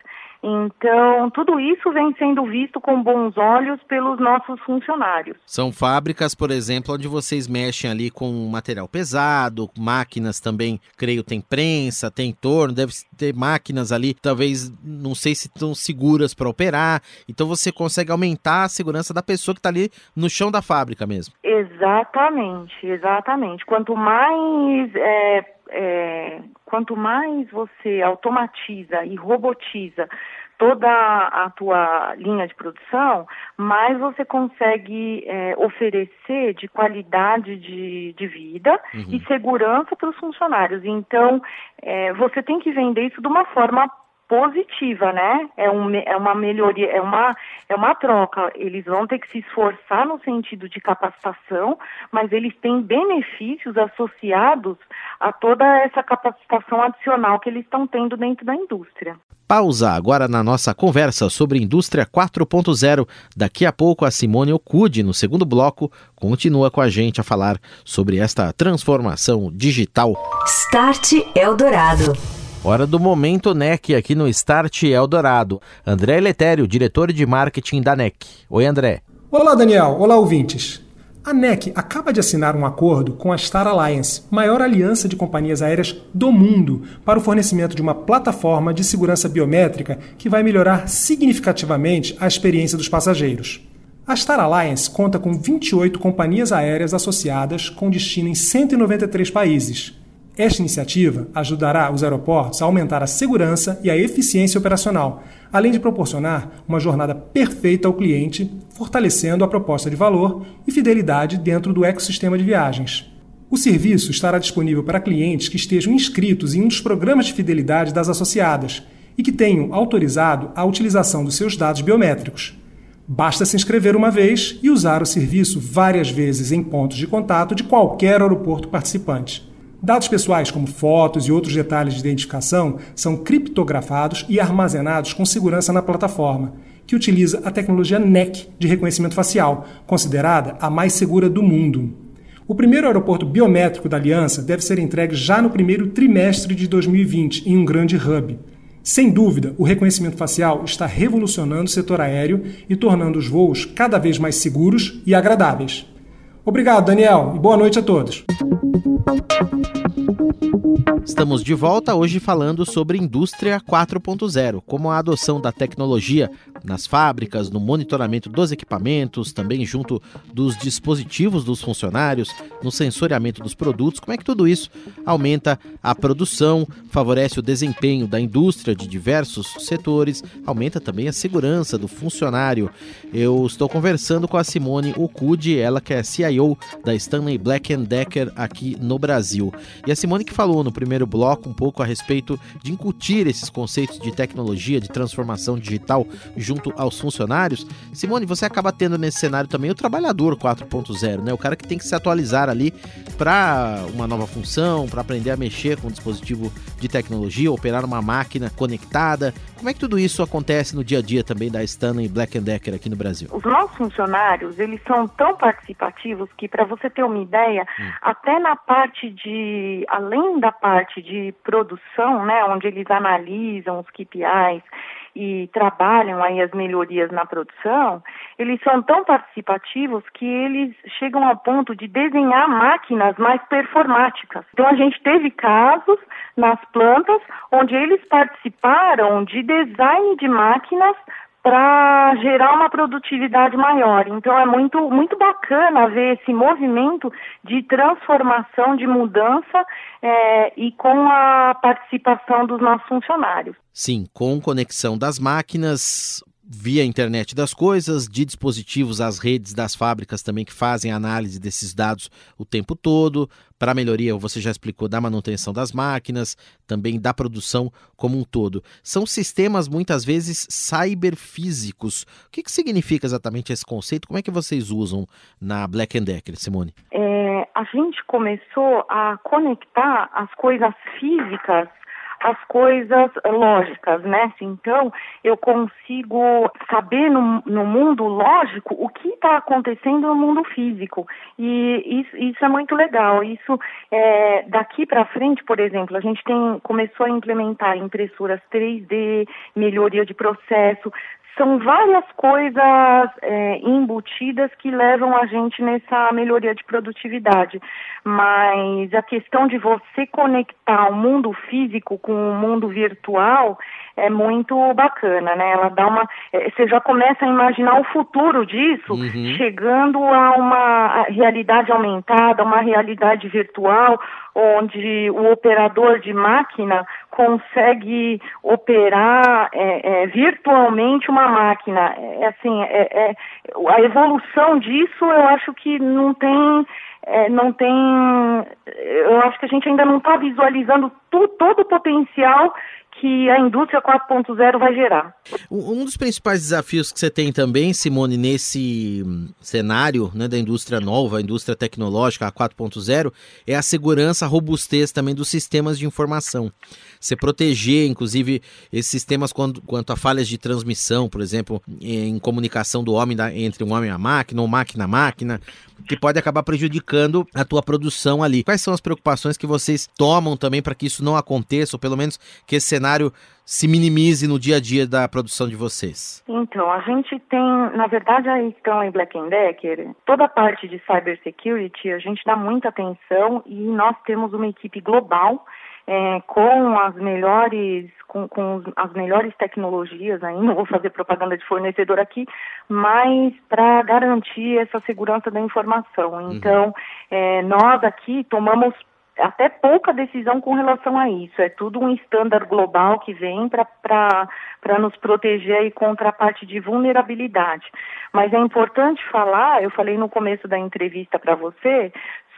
Então, 0.43 1.31
tudo 1.31 1.59
isso 1.59 1.91
vem 1.93 2.15
sendo 2.19 2.45
visto 2.45 2.81
com 2.81 3.03
bons 3.03 3.37
olhos 3.37 3.81
pelos 3.85 4.19
nossos 4.21 4.61
funcionários. 4.61 5.37
São 5.47 5.73
fábricas, 5.73 6.35
por 6.35 6.51
exemplo, 6.51 6.95
onde 6.95 7.09
vocês 7.09 7.49
mexem 7.49 7.91
ali 7.91 8.11
com 8.11 8.31
material 8.51 8.87
pesado, 8.87 9.71
máquinas 9.79 10.41
também, 10.41 10.81
creio, 10.97 11.25
tem 11.25 11.41
prensa, 11.41 12.11
tem 12.11 12.33
torno, 12.33 12.75
deve 12.75 12.93
ter 13.17 13.35
máquinas 13.35 13.93
ali, 13.93 14.15
talvez, 14.15 14.73
não 14.83 15.15
sei 15.15 15.35
se 15.35 15.49
estão 15.49 15.75
seguras 15.75 16.35
para 16.35 16.49
operar. 16.49 17.01
Então, 17.29 17.47
você 17.47 17.73
consegue 17.73 18.11
aumentar 18.11 18.65
a 18.65 18.69
segurança 18.69 19.15
da 19.15 19.23
pessoa 19.23 19.55
que 19.55 19.61
está 19.61 19.69
ali 19.69 19.91
no 20.15 20.29
chão 20.29 20.51
da 20.51 20.61
fábrica 20.61 21.07
mesmo. 21.07 21.35
Exatamente, 21.43 22.87
exatamente. 22.87 23.65
Quanto 23.65 23.97
mais 23.97 24.95
é, 24.95 25.55
é, 25.75 26.41
quanto 26.65 26.97
mais 26.97 27.51
você 27.51 28.01
automatiza 28.01 29.05
e 29.05 29.17
robotiza 29.17 30.09
toda 30.57 30.89
a 30.89 31.51
tua 31.51 32.15
linha 32.17 32.47
de 32.47 32.55
produção, 32.55 33.27
mais 33.57 33.99
você 33.99 34.25
consegue 34.25 35.25
é, 35.27 35.55
oferecer 35.59 36.55
de 36.55 36.69
qualidade 36.69 37.57
de, 37.57 38.15
de 38.17 38.27
vida 38.27 38.81
uhum. 38.95 39.05
e 39.11 39.27
segurança 39.27 39.97
para 39.97 40.11
os 40.11 40.17
funcionários. 40.17 40.85
Então, 40.85 41.43
é, 41.83 42.13
você 42.15 42.43
tem 42.43 42.61
que 42.61 42.71
vender 42.71 43.09
isso 43.09 43.21
de 43.21 43.27
uma 43.27 43.45
forma 43.47 43.91
positiva, 44.35 45.13
né? 45.13 45.49
É, 45.57 45.71
um, 45.71 45.95
é 45.95 46.17
uma 46.17 46.35
melhoria, 46.35 46.91
é 46.91 47.01
uma, 47.01 47.37
é 47.69 47.75
uma 47.75 47.95
troca. 47.95 48.53
Eles 48.57 48.85
vão 48.85 49.07
ter 49.07 49.21
que 49.21 49.31
se 49.31 49.39
esforçar 49.39 50.07
no 50.07 50.21
sentido 50.25 50.69
de 50.69 50.81
capacitação, 50.81 51.79
mas 52.11 52.33
eles 52.33 52.53
têm 52.61 52.83
benefícios 52.83 53.77
associados 53.77 54.77
a 55.21 55.33
toda 55.33 55.65
essa 55.83 56.03
capacitação 56.03 56.83
adicional 56.83 57.39
que 57.39 57.49
eles 57.49 57.63
estão 57.63 57.87
tendo 57.87 58.17
dentro 58.17 58.45
da 58.45 58.57
indústria. 58.57 59.17
Pausa 59.47 59.91
agora 59.91 60.27
na 60.27 60.43
nossa 60.43 60.75
conversa 60.75 61.31
sobre 61.31 61.63
indústria 61.63 62.05
4.0. 62.05 63.07
Daqui 63.37 63.65
a 63.65 63.73
pouco 63.73 64.05
a 64.05 64.11
Simone 64.11 64.53
Okude, 64.53 65.03
no 65.03 65.15
segundo 65.15 65.45
bloco, 65.45 65.93
continua 66.17 66.71
com 66.71 66.81
a 66.81 66.89
gente 66.89 67.21
a 67.21 67.25
falar 67.25 67.59
sobre 67.85 68.17
esta 68.17 68.53
transformação 68.53 69.51
digital. 69.55 70.15
Start 70.47 71.13
Eldorado. 71.37 72.44
Hora 72.67 72.87
do 72.87 72.99
momento 72.99 73.55
NEC 73.55 73.95
aqui 73.95 74.15
no 74.15 74.27
Start 74.27 74.85
Eldorado. 74.85 75.61
André 75.87 76.19
Letério, 76.19 76.67
diretor 76.67 77.13
de 77.13 77.27
marketing 77.27 77.83
da 77.83 77.95
NEC. 77.95 78.17
Oi, 78.49 78.65
André. 78.65 79.03
Olá, 79.31 79.55
Daniel. 79.55 79.99
Olá, 80.01 80.17
ouvintes. 80.17 80.83
A 81.23 81.35
NEC 81.35 81.73
acaba 81.75 82.11
de 82.11 82.21
assinar 82.21 82.57
um 82.57 82.65
acordo 82.65 83.13
com 83.13 83.35
a 83.35 83.37
Star 83.37 83.67
Alliance, 83.67 84.23
maior 84.31 84.63
aliança 84.63 85.07
de 85.07 85.15
companhias 85.15 85.61
aéreas 85.61 85.95
do 86.15 86.33
mundo, 86.33 86.85
para 87.05 87.19
o 87.19 87.23
fornecimento 87.23 87.77
de 87.77 87.83
uma 87.83 87.95
plataforma 87.95 88.73
de 88.73 88.83
segurança 88.83 89.29
biométrica 89.29 89.99
que 90.17 90.31
vai 90.31 90.43
melhorar 90.43 90.89
significativamente 90.89 92.17
a 92.19 92.27
experiência 92.27 92.79
dos 92.79 92.89
passageiros. 92.89 93.61
A 94.07 94.17
Star 94.17 94.41
Alliance 94.41 94.89
conta 94.89 95.19
com 95.19 95.35
28 95.35 95.99
companhias 95.99 96.51
aéreas 96.51 96.95
associadas 96.95 97.69
com 97.69 97.91
destino 97.91 98.31
em 98.31 98.35
193 98.35 99.31
países. 99.31 100.03
Esta 100.37 100.63
iniciativa 100.63 101.29
ajudará 101.33 101.93
os 101.93 102.03
aeroportos 102.03 102.61
a 102.61 102.65
aumentar 102.65 103.05
a 103.05 103.07
segurança 103.07 103.79
e 103.85 103.91
a 103.91 103.97
eficiência 103.97 104.59
operacional, 104.59 105.23
além 105.53 105.71
de 105.71 105.79
proporcionar 105.79 106.65
uma 106.67 106.81
jornada 106.81 107.15
perfeita 107.15 107.87
ao 107.87 107.95
cliente, 107.95 108.51
fortalecendo 108.71 109.45
a 109.45 109.49
proposta 109.49 109.89
de 109.89 109.95
valor 109.95 110.45
e 110.67 110.73
fidelidade 110.73 111.39
dentro 111.39 111.73
do 111.73 111.85
ecossistema 111.85 112.37
de 112.37 112.43
viagens. 112.43 113.09
O 113.49 113.57
serviço 113.57 114.11
estará 114.11 114.41
disponível 114.41 114.83
para 114.83 114.99
clientes 114.99 115.49
que 115.49 115.55
estejam 115.55 115.93
inscritos 115.93 116.53
em 116.53 116.63
um 116.63 116.69
dos 116.69 116.81
programas 116.81 117.27
de 117.27 117.33
fidelidade 117.33 117.95
das 117.95 118.09
associadas 118.09 118.83
e 119.17 119.23
que 119.23 119.31
tenham 119.31 119.73
autorizado 119.73 120.51
a 120.57 120.65
utilização 120.65 121.25
dos 121.25 121.37
seus 121.37 121.57
dados 121.57 121.81
biométricos. 121.81 122.59
Basta 123.07 123.45
se 123.45 123.55
inscrever 123.55 123.95
uma 123.95 124.11
vez 124.11 124.59
e 124.61 124.69
usar 124.69 125.01
o 125.01 125.07
serviço 125.07 125.61
várias 125.61 126.11
vezes 126.11 126.51
em 126.51 126.61
pontos 126.61 126.97
de 126.97 127.07
contato 127.07 127.55
de 127.55 127.63
qualquer 127.63 128.21
aeroporto 128.21 128.67
participante. 128.67 129.54
Dados 129.85 130.09
pessoais, 130.09 130.51
como 130.51 130.67
fotos 130.67 131.27
e 131.27 131.33
outros 131.33 131.55
detalhes 131.55 131.93
de 131.93 132.01
identificação, 132.01 132.79
são 132.97 133.19
criptografados 133.19 134.25
e 134.31 134.41
armazenados 134.41 135.13
com 135.13 135.27
segurança 135.27 135.75
na 135.75 135.83
plataforma, 135.83 136.55
que 136.87 136.97
utiliza 136.97 137.43
a 137.45 137.51
tecnologia 137.51 137.99
NEC 137.99 138.49
de 138.59 138.67
reconhecimento 138.67 139.15
facial, 139.15 139.67
considerada 139.87 140.57
a 140.59 140.71
mais 140.71 140.95
segura 140.95 141.29
do 141.29 141.43
mundo. 141.43 141.93
O 142.49 142.55
primeiro 142.55 142.87
aeroporto 142.87 143.27
biométrico 143.27 143.87
da 143.87 143.99
aliança 143.99 144.41
deve 144.41 144.65
ser 144.65 144.79
entregue 144.79 145.15
já 145.15 145.43
no 145.43 145.51
primeiro 145.51 145.89
trimestre 145.89 146.55
de 146.55 146.67
2020 146.67 147.47
em 147.47 147.55
um 147.55 147.65
grande 147.67 147.99
hub. 147.99 148.39
Sem 148.83 149.11
dúvida, 149.11 149.55
o 149.59 149.65
reconhecimento 149.65 150.17
facial 150.17 150.65
está 150.65 150.87
revolucionando 150.87 151.65
o 151.65 151.69
setor 151.69 152.01
aéreo 152.01 152.43
e 152.71 152.75
tornando 152.75 153.19
os 153.19 153.29
voos 153.29 153.67
cada 153.67 153.99
vez 153.99 154.19
mais 154.19 154.37
seguros 154.37 155.03
e 155.05 155.15
agradáveis. 155.15 155.85
Obrigado, 156.45 156.87
Daniel, 156.87 157.33
e 157.35 157.39
boa 157.39 157.57
noite 157.57 157.79
a 157.79 157.83
todos. 157.83 158.25
Estamos 161.05 161.45
de 161.45 161.55
volta 161.55 161.95
hoje 161.95 162.19
falando 162.19 162.65
sobre 162.65 162.99
indústria 162.99 163.61
4.0, 163.61 164.63
como 164.67 164.91
a 164.91 164.99
adoção 164.99 165.41
da 165.41 165.53
tecnologia 165.53 166.31
nas 166.65 166.87
fábricas, 166.87 167.51
no 167.51 167.61
monitoramento 167.61 168.31
dos 168.31 168.51
equipamentos, 168.51 169.33
também 169.33 169.67
junto 169.67 170.03
dos 170.33 170.57
dispositivos 170.57 171.45
dos 171.45 171.61
funcionários, 171.61 172.35
no 172.63 172.73
sensoriamento 172.73 173.43
dos 173.43 173.55
produtos, 173.55 174.01
como 174.01 174.15
é 174.15 174.17
que 174.17 174.25
tudo 174.25 174.49
isso 174.49 174.71
aumenta 175.05 175.59
a 175.83 175.95
produção, 175.95 176.67
favorece 176.89 177.39
o 177.39 177.43
desempenho 177.43 178.07
da 178.07 178.19
indústria 178.19 178.75
de 178.75 178.89
diversos 178.89 179.55
setores, 179.61 180.25
aumenta 180.47 180.81
também 180.81 181.07
a 181.07 181.13
segurança 181.13 181.77
do 181.77 181.87
funcionário. 181.87 182.71
Eu 183.13 183.45
estou 183.47 183.69
conversando 183.69 184.27
com 184.27 184.39
a 184.39 184.45
Simone 184.45 184.95
Okude, 184.97 185.59
ela 185.59 185.83
que 185.83 185.93
é 185.93 186.03
CIO 186.03 186.57
da 186.83 186.95
Stanley 186.95 187.37
Black 187.37 187.77
Decker 187.77 188.33
aqui 188.35 188.77
no 188.81 188.99
Brasil. 188.99 189.53
E 189.87 189.94
a 189.95 189.97
Simone 189.97 190.25
que 190.25 190.35
falou 190.35 190.63
no 190.63 190.71
primeiro 190.71 191.07
bloco 191.07 191.49
um 191.49 191.55
pouco 191.55 191.83
a 191.83 191.87
respeito 191.87 192.39
de 192.63 192.73
incutir 192.73 193.27
esses 193.27 193.49
conceitos 193.49 193.99
de 193.99 194.13
tecnologia, 194.13 194.81
de 194.81 194.89
transformação 194.89 195.59
digital 195.59 196.07
junto 196.37 196.73
aos 196.77 197.01
funcionários. 197.01 197.67
Simone, 197.93 198.27
você 198.27 198.45
acaba 198.45 198.73
tendo 198.73 198.99
nesse 198.99 199.19
cenário 199.19 199.49
também 199.49 199.71
o 199.71 199.75
trabalhador 199.75 200.37
4.0, 200.37 201.23
né? 201.23 201.33
O 201.33 201.39
cara 201.39 201.57
que 201.57 201.67
tem 201.67 201.79
que 201.79 201.85
se 201.85 201.95
atualizar 201.95 202.49
ali 202.49 202.73
para 203.17 203.85
uma 203.95 204.07
nova 204.07 204.27
função, 204.27 204.89
para 204.89 205.01
aprender 205.01 205.31
a 205.31 205.37
mexer 205.37 205.81
com 205.81 205.89
um 205.89 205.91
dispositivo 205.91 206.53
de 206.79 206.89
tecnologia, 206.89 207.51
operar 207.51 207.85
uma 207.85 208.03
máquina 208.03 208.51
conectada. 208.51 209.33
Como 209.57 209.71
é 209.71 209.73
que 209.73 209.81
tudo 209.81 209.99
isso 209.99 210.23
acontece 210.23 210.75
no 210.75 210.85
dia 210.85 210.99
a 210.99 211.03
dia 211.03 211.23
também 211.25 211.51
da 211.51 211.63
Stanley 211.63 212.09
Black 212.09 212.39
Decker 212.39 212.75
aqui 212.75 212.91
no 212.91 212.97
Brasil? 212.97 213.29
Os 213.33 213.45
nossos 213.45 213.77
funcionários, 213.77 214.59
eles 214.59 214.81
são 214.87 215.07
tão 215.09 215.37
participativos 215.37 216.29
que 216.37 216.49
para 216.49 216.65
você 216.65 216.91
ter 216.91 217.03
uma 217.03 217.19
ideia, 217.19 217.67
hum. 217.81 217.91
até 218.03 218.39
na 218.39 218.57
parte 218.57 219.11
de 219.11 219.84
além 219.89 220.39
da 220.41 220.53
parte 220.53 221.03
de 221.03 221.35
produção, 221.43 222.25
né, 222.25 222.45
onde 222.45 222.67
eles 222.67 222.91
analisam 222.91 223.81
os 223.81 223.91
KPIs 223.91 224.63
e 225.17 225.49
trabalham 225.53 226.23
aí 226.23 226.41
as 226.41 226.51
melhorias 226.51 227.11
na 227.11 227.25
produção, 227.25 228.03
eles 228.39 228.61
são 228.63 228.83
tão 228.83 229.05
participativos 229.05 230.03
que 230.15 230.27
eles 230.27 230.75
chegam 230.99 231.27
ao 231.27 231.37
ponto 231.37 231.75
de 231.75 231.87
desenhar 231.87 232.49
máquinas 232.49 233.17
mais 233.17 233.41
performáticas. 233.49 234.45
Então 234.53 234.67
a 234.67 234.75
gente 234.75 235.01
teve 235.03 235.31
casos 235.31 235.99
nas 236.37 236.59
plantas 236.73 237.21
onde 237.53 237.75
eles 237.75 238.05
participaram 238.07 239.25
de 239.25 239.43
design 239.43 240.17
de 240.17 240.29
máquinas 240.29 240.97
para 241.45 242.17
gerar 242.23 242.55
uma 242.55 242.71
produtividade 242.71 243.55
maior. 243.55 244.09
Então 244.09 244.37
é 244.37 244.47
muito 244.47 244.91
muito 244.91 245.17
bacana 245.19 245.91
ver 245.91 246.19
esse 246.19 246.33
movimento 246.33 247.13
de 247.45 247.63
transformação, 247.65 248.75
de 248.75 248.87
mudança 248.87 249.67
é, 250.01 250.55
e 250.57 250.73
com 250.73 251.07
a 251.07 251.55
participação 251.61 252.47
dos 252.47 252.63
nossos 252.63 252.89
funcionários. 252.89 253.55
Sim, 253.75 254.07
com 254.15 254.41
conexão 254.41 254.97
das 254.97 255.19
máquinas, 255.19 256.25
via 256.47 256.85
internet 256.85 257.35
das 257.35 257.55
coisas, 257.55 258.07
de 258.07 258.25
dispositivos 258.25 259.01
às 259.01 259.19
redes 259.19 259.55
das 259.55 259.75
fábricas 259.75 260.23
também 260.23 260.45
que 260.45 260.53
fazem 260.53 260.93
análise 260.93 261.41
desses 261.41 261.75
dados 261.75 262.11
o 262.39 262.45
tempo 262.45 262.77
todo, 262.77 263.29
para 263.59 263.75
melhoria, 263.75 264.15
você 264.17 264.41
já 264.41 264.51
explicou, 264.51 264.89
da 264.89 265.01
manutenção 265.01 265.53
das 265.53 265.73
máquinas, 265.73 266.37
também 266.67 267.01
da 267.01 267.15
produção 267.15 267.71
como 267.97 268.19
um 268.19 268.25
todo. 268.25 268.63
São 268.83 269.07
sistemas 269.07 269.69
muitas 269.69 270.05
vezes 270.05 270.47
cyberfísicos. 270.51 272.03
O 272.27 272.31
que, 272.31 272.43
que 272.43 272.53
significa 272.53 273.07
exatamente 273.07 273.53
esse 273.53 273.65
conceito? 273.65 274.07
Como 274.07 274.19
é 274.19 274.23
que 274.23 274.31
vocês 274.31 274.71
usam 274.71 275.07
na 275.41 275.67
Black 275.67 275.99
Decker, 275.99 276.37
Simone? 276.37 276.75
É, 276.93 277.49
a 277.55 277.65
gente 277.65 278.05
começou 278.07 278.85
a 278.91 279.19
conectar 279.23 280.11
as 280.13 280.33
coisas 280.35 280.75
físicas 281.01 281.69
as 282.25 282.43
coisas 282.45 283.11
lógicas, 283.23 284.03
né? 284.03 284.33
Então, 284.41 284.91
eu 285.23 285.37
consigo 285.37 286.51
saber 286.71 287.11
no, 287.11 287.43
no 287.45 287.67
mundo 287.67 288.05
lógico 288.05 288.75
o 288.79 288.89
que 288.89 289.09
está 289.09 289.37
acontecendo 289.37 290.09
no 290.09 290.15
mundo 290.15 290.43
físico. 290.45 291.07
E 291.39 292.01
isso, 292.01 292.17
isso 292.17 292.43
é 292.43 292.49
muito 292.49 292.75
legal. 292.75 293.23
Isso, 293.23 293.61
é, 293.91 294.43
daqui 294.49 294.87
para 294.87 295.05
frente, 295.05 295.45
por 295.45 295.61
exemplo, 295.61 295.97
a 295.99 296.01
gente 296.01 296.25
tem, 296.25 296.59
começou 296.63 297.05
a 297.05 297.11
implementar 297.11 297.77
impressoras 297.77 298.41
3D, 298.51 299.29
melhoria 299.55 300.07
de 300.07 300.15
processo, 300.15 300.91
são 301.37 301.59
várias 301.59 302.05
coisas 302.17 303.11
é, 303.23 303.59
embutidas 303.59 304.51
que 304.59 304.71
levam 304.71 305.17
a 305.17 305.27
gente 305.27 305.63
nessa 305.63 306.13
melhoria 306.13 306.55
de 306.55 306.65
produtividade. 306.65 307.61
Mas 308.05 308.93
a 308.95 309.03
questão 309.03 309.47
de 309.47 309.59
você 309.59 310.07
conectar 310.07 310.91
o 310.91 310.95
mundo 310.95 311.33
físico 311.49 311.99
com 311.99 312.13
o 312.13 312.35
mundo 312.35 312.69
virtual 312.69 313.59
é 313.97 314.11
muito 314.11 314.57
bacana, 314.75 315.35
né? 315.37 315.53
Ela 315.53 315.69
dá 315.69 315.87
uma. 315.87 316.09
É, 316.33 316.51
você 316.51 316.67
já 316.67 316.81
começa 316.81 317.25
a 317.25 317.29
imaginar 317.29 317.81
o 317.81 317.85
futuro 317.85 318.45
disso, 318.45 318.93
uhum. 318.93 319.35
chegando 319.37 320.03
a 320.03 320.33
uma 320.33 321.03
realidade 321.09 321.71
aumentada, 321.71 322.43
uma 322.43 322.61
realidade 322.61 323.29
virtual, 323.29 324.01
onde 324.35 325.11
o 325.11 325.31
operador 325.31 326.01
de 326.01 326.13
máquina 326.13 326.85
consegue 327.11 328.21
operar 328.43 329.49
é, 329.53 330.03
é, 330.03 330.07
virtualmente 330.07 331.09
uma 331.11 331.29
máquina. 331.29 331.95
É, 331.97 332.27
assim, 332.27 332.63
é, 332.63 332.89
é, 332.91 333.15
a 333.69 333.81
evolução 333.81 334.59
disso 334.59 335.05
eu 335.05 335.29
acho 335.29 335.55
que 335.55 335.79
não 335.79 336.13
tem. 336.15 336.67
É, 337.07 337.29
não 337.29 337.53
tem. 337.53 337.69
Eu 338.67 339.21
acho 339.21 339.39
que 339.39 339.45
a 339.45 339.49
gente 339.49 339.69
ainda 339.69 339.85
não 339.85 339.99
está 339.99 340.17
visualizando 340.17 340.91
tu, 341.11 341.29
todo 341.29 341.61
o 341.61 341.65
potencial 341.67 342.55
que 343.01 343.29
a 343.29 343.41
indústria 343.41 343.83
4.0 343.83 344.59
vai 344.59 344.75
gerar. 344.75 345.15
Um 345.51 345.85
dos 345.85 345.97
principais 345.97 346.41
desafios 346.41 346.93
que 346.93 347.01
você 347.01 347.11
tem 347.11 347.33
também, 347.33 347.73
Simone, 347.73 348.17
nesse 348.17 349.03
hum, 349.05 349.29
cenário 349.41 350.11
né, 350.15 350.29
da 350.29 350.39
indústria 350.39 350.81
nova, 350.81 351.19
a 351.19 351.21
indústria 351.21 351.57
tecnológica, 351.57 352.27
a 352.27 352.33
4.0, 352.33 353.13
é 353.47 353.55
a 353.57 353.63
segurança, 353.63 354.25
a 354.25 354.29
robustez 354.29 354.93
também 354.93 355.15
dos 355.15 355.29
sistemas 355.29 355.79
de 355.79 355.87
informação. 355.87 356.53
Você 357.01 357.17
proteger, 357.17 357.89
inclusive, 357.89 358.41
esses 358.73 358.91
sistemas 358.91 359.33
quanto, 359.33 359.61
quanto 359.63 359.93
a 359.93 359.97
falhas 359.97 360.29
de 360.29 360.39
transmissão, 360.39 361.09
por 361.09 361.21
exemplo, 361.21 361.61
em 361.81 362.19
comunicação 362.19 362.83
do 362.83 362.93
homem 362.95 363.17
da, 363.17 363.35
entre 363.35 363.65
um 363.65 363.73
homem 363.73 363.91
e 363.91 363.93
a 363.93 363.99
máquina, 363.99 364.41
ou 364.41 364.49
máquina 364.49 364.85
a 364.85 364.89
máquina, 364.89 365.41
que 365.87 365.97
pode 365.97 366.19
acabar 366.19 366.43
prejudicando 366.43 367.27
a 367.35 367.45
tua 367.45 367.63
produção 367.63 368.23
ali. 368.23 368.43
Quais 368.43 368.63
são 368.63 368.73
as 368.73 368.81
preocupações 368.81 369.37
que 369.37 369.47
vocês 369.47 369.89
tomam 369.99 370.37
também 370.37 370.63
para 370.63 370.75
que 370.75 370.87
isso 370.87 371.05
não 371.05 371.17
aconteça, 371.17 371.77
ou 371.77 371.81
pelo 371.81 371.97
menos 371.97 372.19
que 372.47 372.57
esse 372.57 372.67
cenário 372.67 372.84
cenário 372.85 373.11
se 373.47 373.67
minimize 373.67 374.29
no 374.29 374.39
dia 374.39 374.57
a 374.57 374.61
dia 374.61 374.87
da 374.87 375.09
produção 375.09 375.49
de 375.49 375.57
vocês? 375.57 376.23
Então, 376.29 376.71
a 376.71 376.81
gente 376.81 377.19
tem, 377.31 377.41
na 377.75 377.87
verdade, 377.87 378.29
a 378.29 378.43
Stanley 378.43 378.91
Black 378.91 379.19
Decker, 379.29 379.91
toda 380.07 380.25
a 380.25 380.29
parte 380.29 380.69
de 380.69 380.81
cybersecurity, 380.87 381.91
a 381.91 381.99
gente 381.99 382.23
dá 382.25 382.37
muita 382.37 382.69
atenção 382.69 383.43
e 383.47 383.55
nós 383.55 383.97
temos 384.07 384.33
uma 384.33 384.47
equipe 384.47 384.81
global 384.81 385.45
é, 385.87 386.21
com 386.27 386.79
as 386.79 386.95
melhores 386.95 387.91
com, 388.09 388.27
com, 388.29 388.63
as 388.77 388.93
melhores 388.93 389.35
tecnologias, 389.37 390.23
ainda 390.23 390.43
não 390.43 390.55
vou 390.55 390.65
fazer 390.65 390.91
propaganda 390.91 391.37
de 391.37 391.45
fornecedor 391.45 391.99
aqui, 391.99 392.27
mas 392.69 393.35
para 393.49 393.83
garantir 393.83 394.59
essa 394.59 394.81
segurança 394.87 395.31
da 395.31 395.41
informação. 395.41 396.13
Uhum. 396.13 396.33
Então, 396.33 396.75
é, 397.11 397.43
nós 397.43 397.83
aqui 397.85 398.25
tomamos 398.31 398.73
até 399.19 399.49
pouca 399.49 399.93
decisão 399.93 400.41
com 400.41 400.55
relação 400.55 400.99
a 400.99 401.09
isso. 401.09 401.41
É 401.41 401.49
tudo 401.49 401.81
um 401.81 401.95
estándar 401.95 402.47
global 402.47 402.99
que 403.01 403.13
vem 403.13 403.49
para 403.49 404.79
nos 404.79 404.97
proteger 404.97 405.73
contra 405.73 406.09
a 406.09 406.13
parte 406.13 406.45
de 406.45 406.61
vulnerabilidade. 406.61 407.67
Mas 408.13 408.33
é 408.33 408.39
importante 408.39 409.03
falar, 409.11 409.63
eu 409.63 409.71
falei 409.71 409.97
no 409.97 410.09
começo 410.09 410.49
da 410.49 410.59
entrevista 410.59 411.19
para 411.19 411.35
você, 411.35 411.93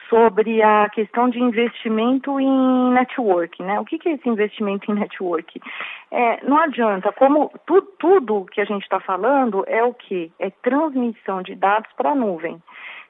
sobre 0.09 0.63
a 0.63 0.89
questão 0.89 1.29
de 1.29 1.41
investimento 1.41 2.39
em 2.39 2.93
network, 2.93 3.63
né? 3.63 3.81
O 3.81 3.85
que, 3.85 3.99
que 3.99 4.09
é 4.09 4.13
esse 4.13 4.29
investimento 4.29 4.91
em 4.91 4.95
network? 4.95 5.61
É, 6.11 6.45
não 6.45 6.59
adianta, 6.59 7.13
como 7.13 7.51
tu, 7.67 7.83
tudo 7.99 8.47
que 8.47 8.61
a 8.61 8.65
gente 8.65 8.83
está 8.83 9.01
falando 9.01 9.65
é 9.67 9.83
o 9.83 9.93
que? 9.93 10.31
É 10.39 10.51
transmissão 10.51 11.43
de 11.43 11.55
dados 11.55 11.91
para 11.97 12.11
a 12.11 12.15
nuvem. 12.15 12.63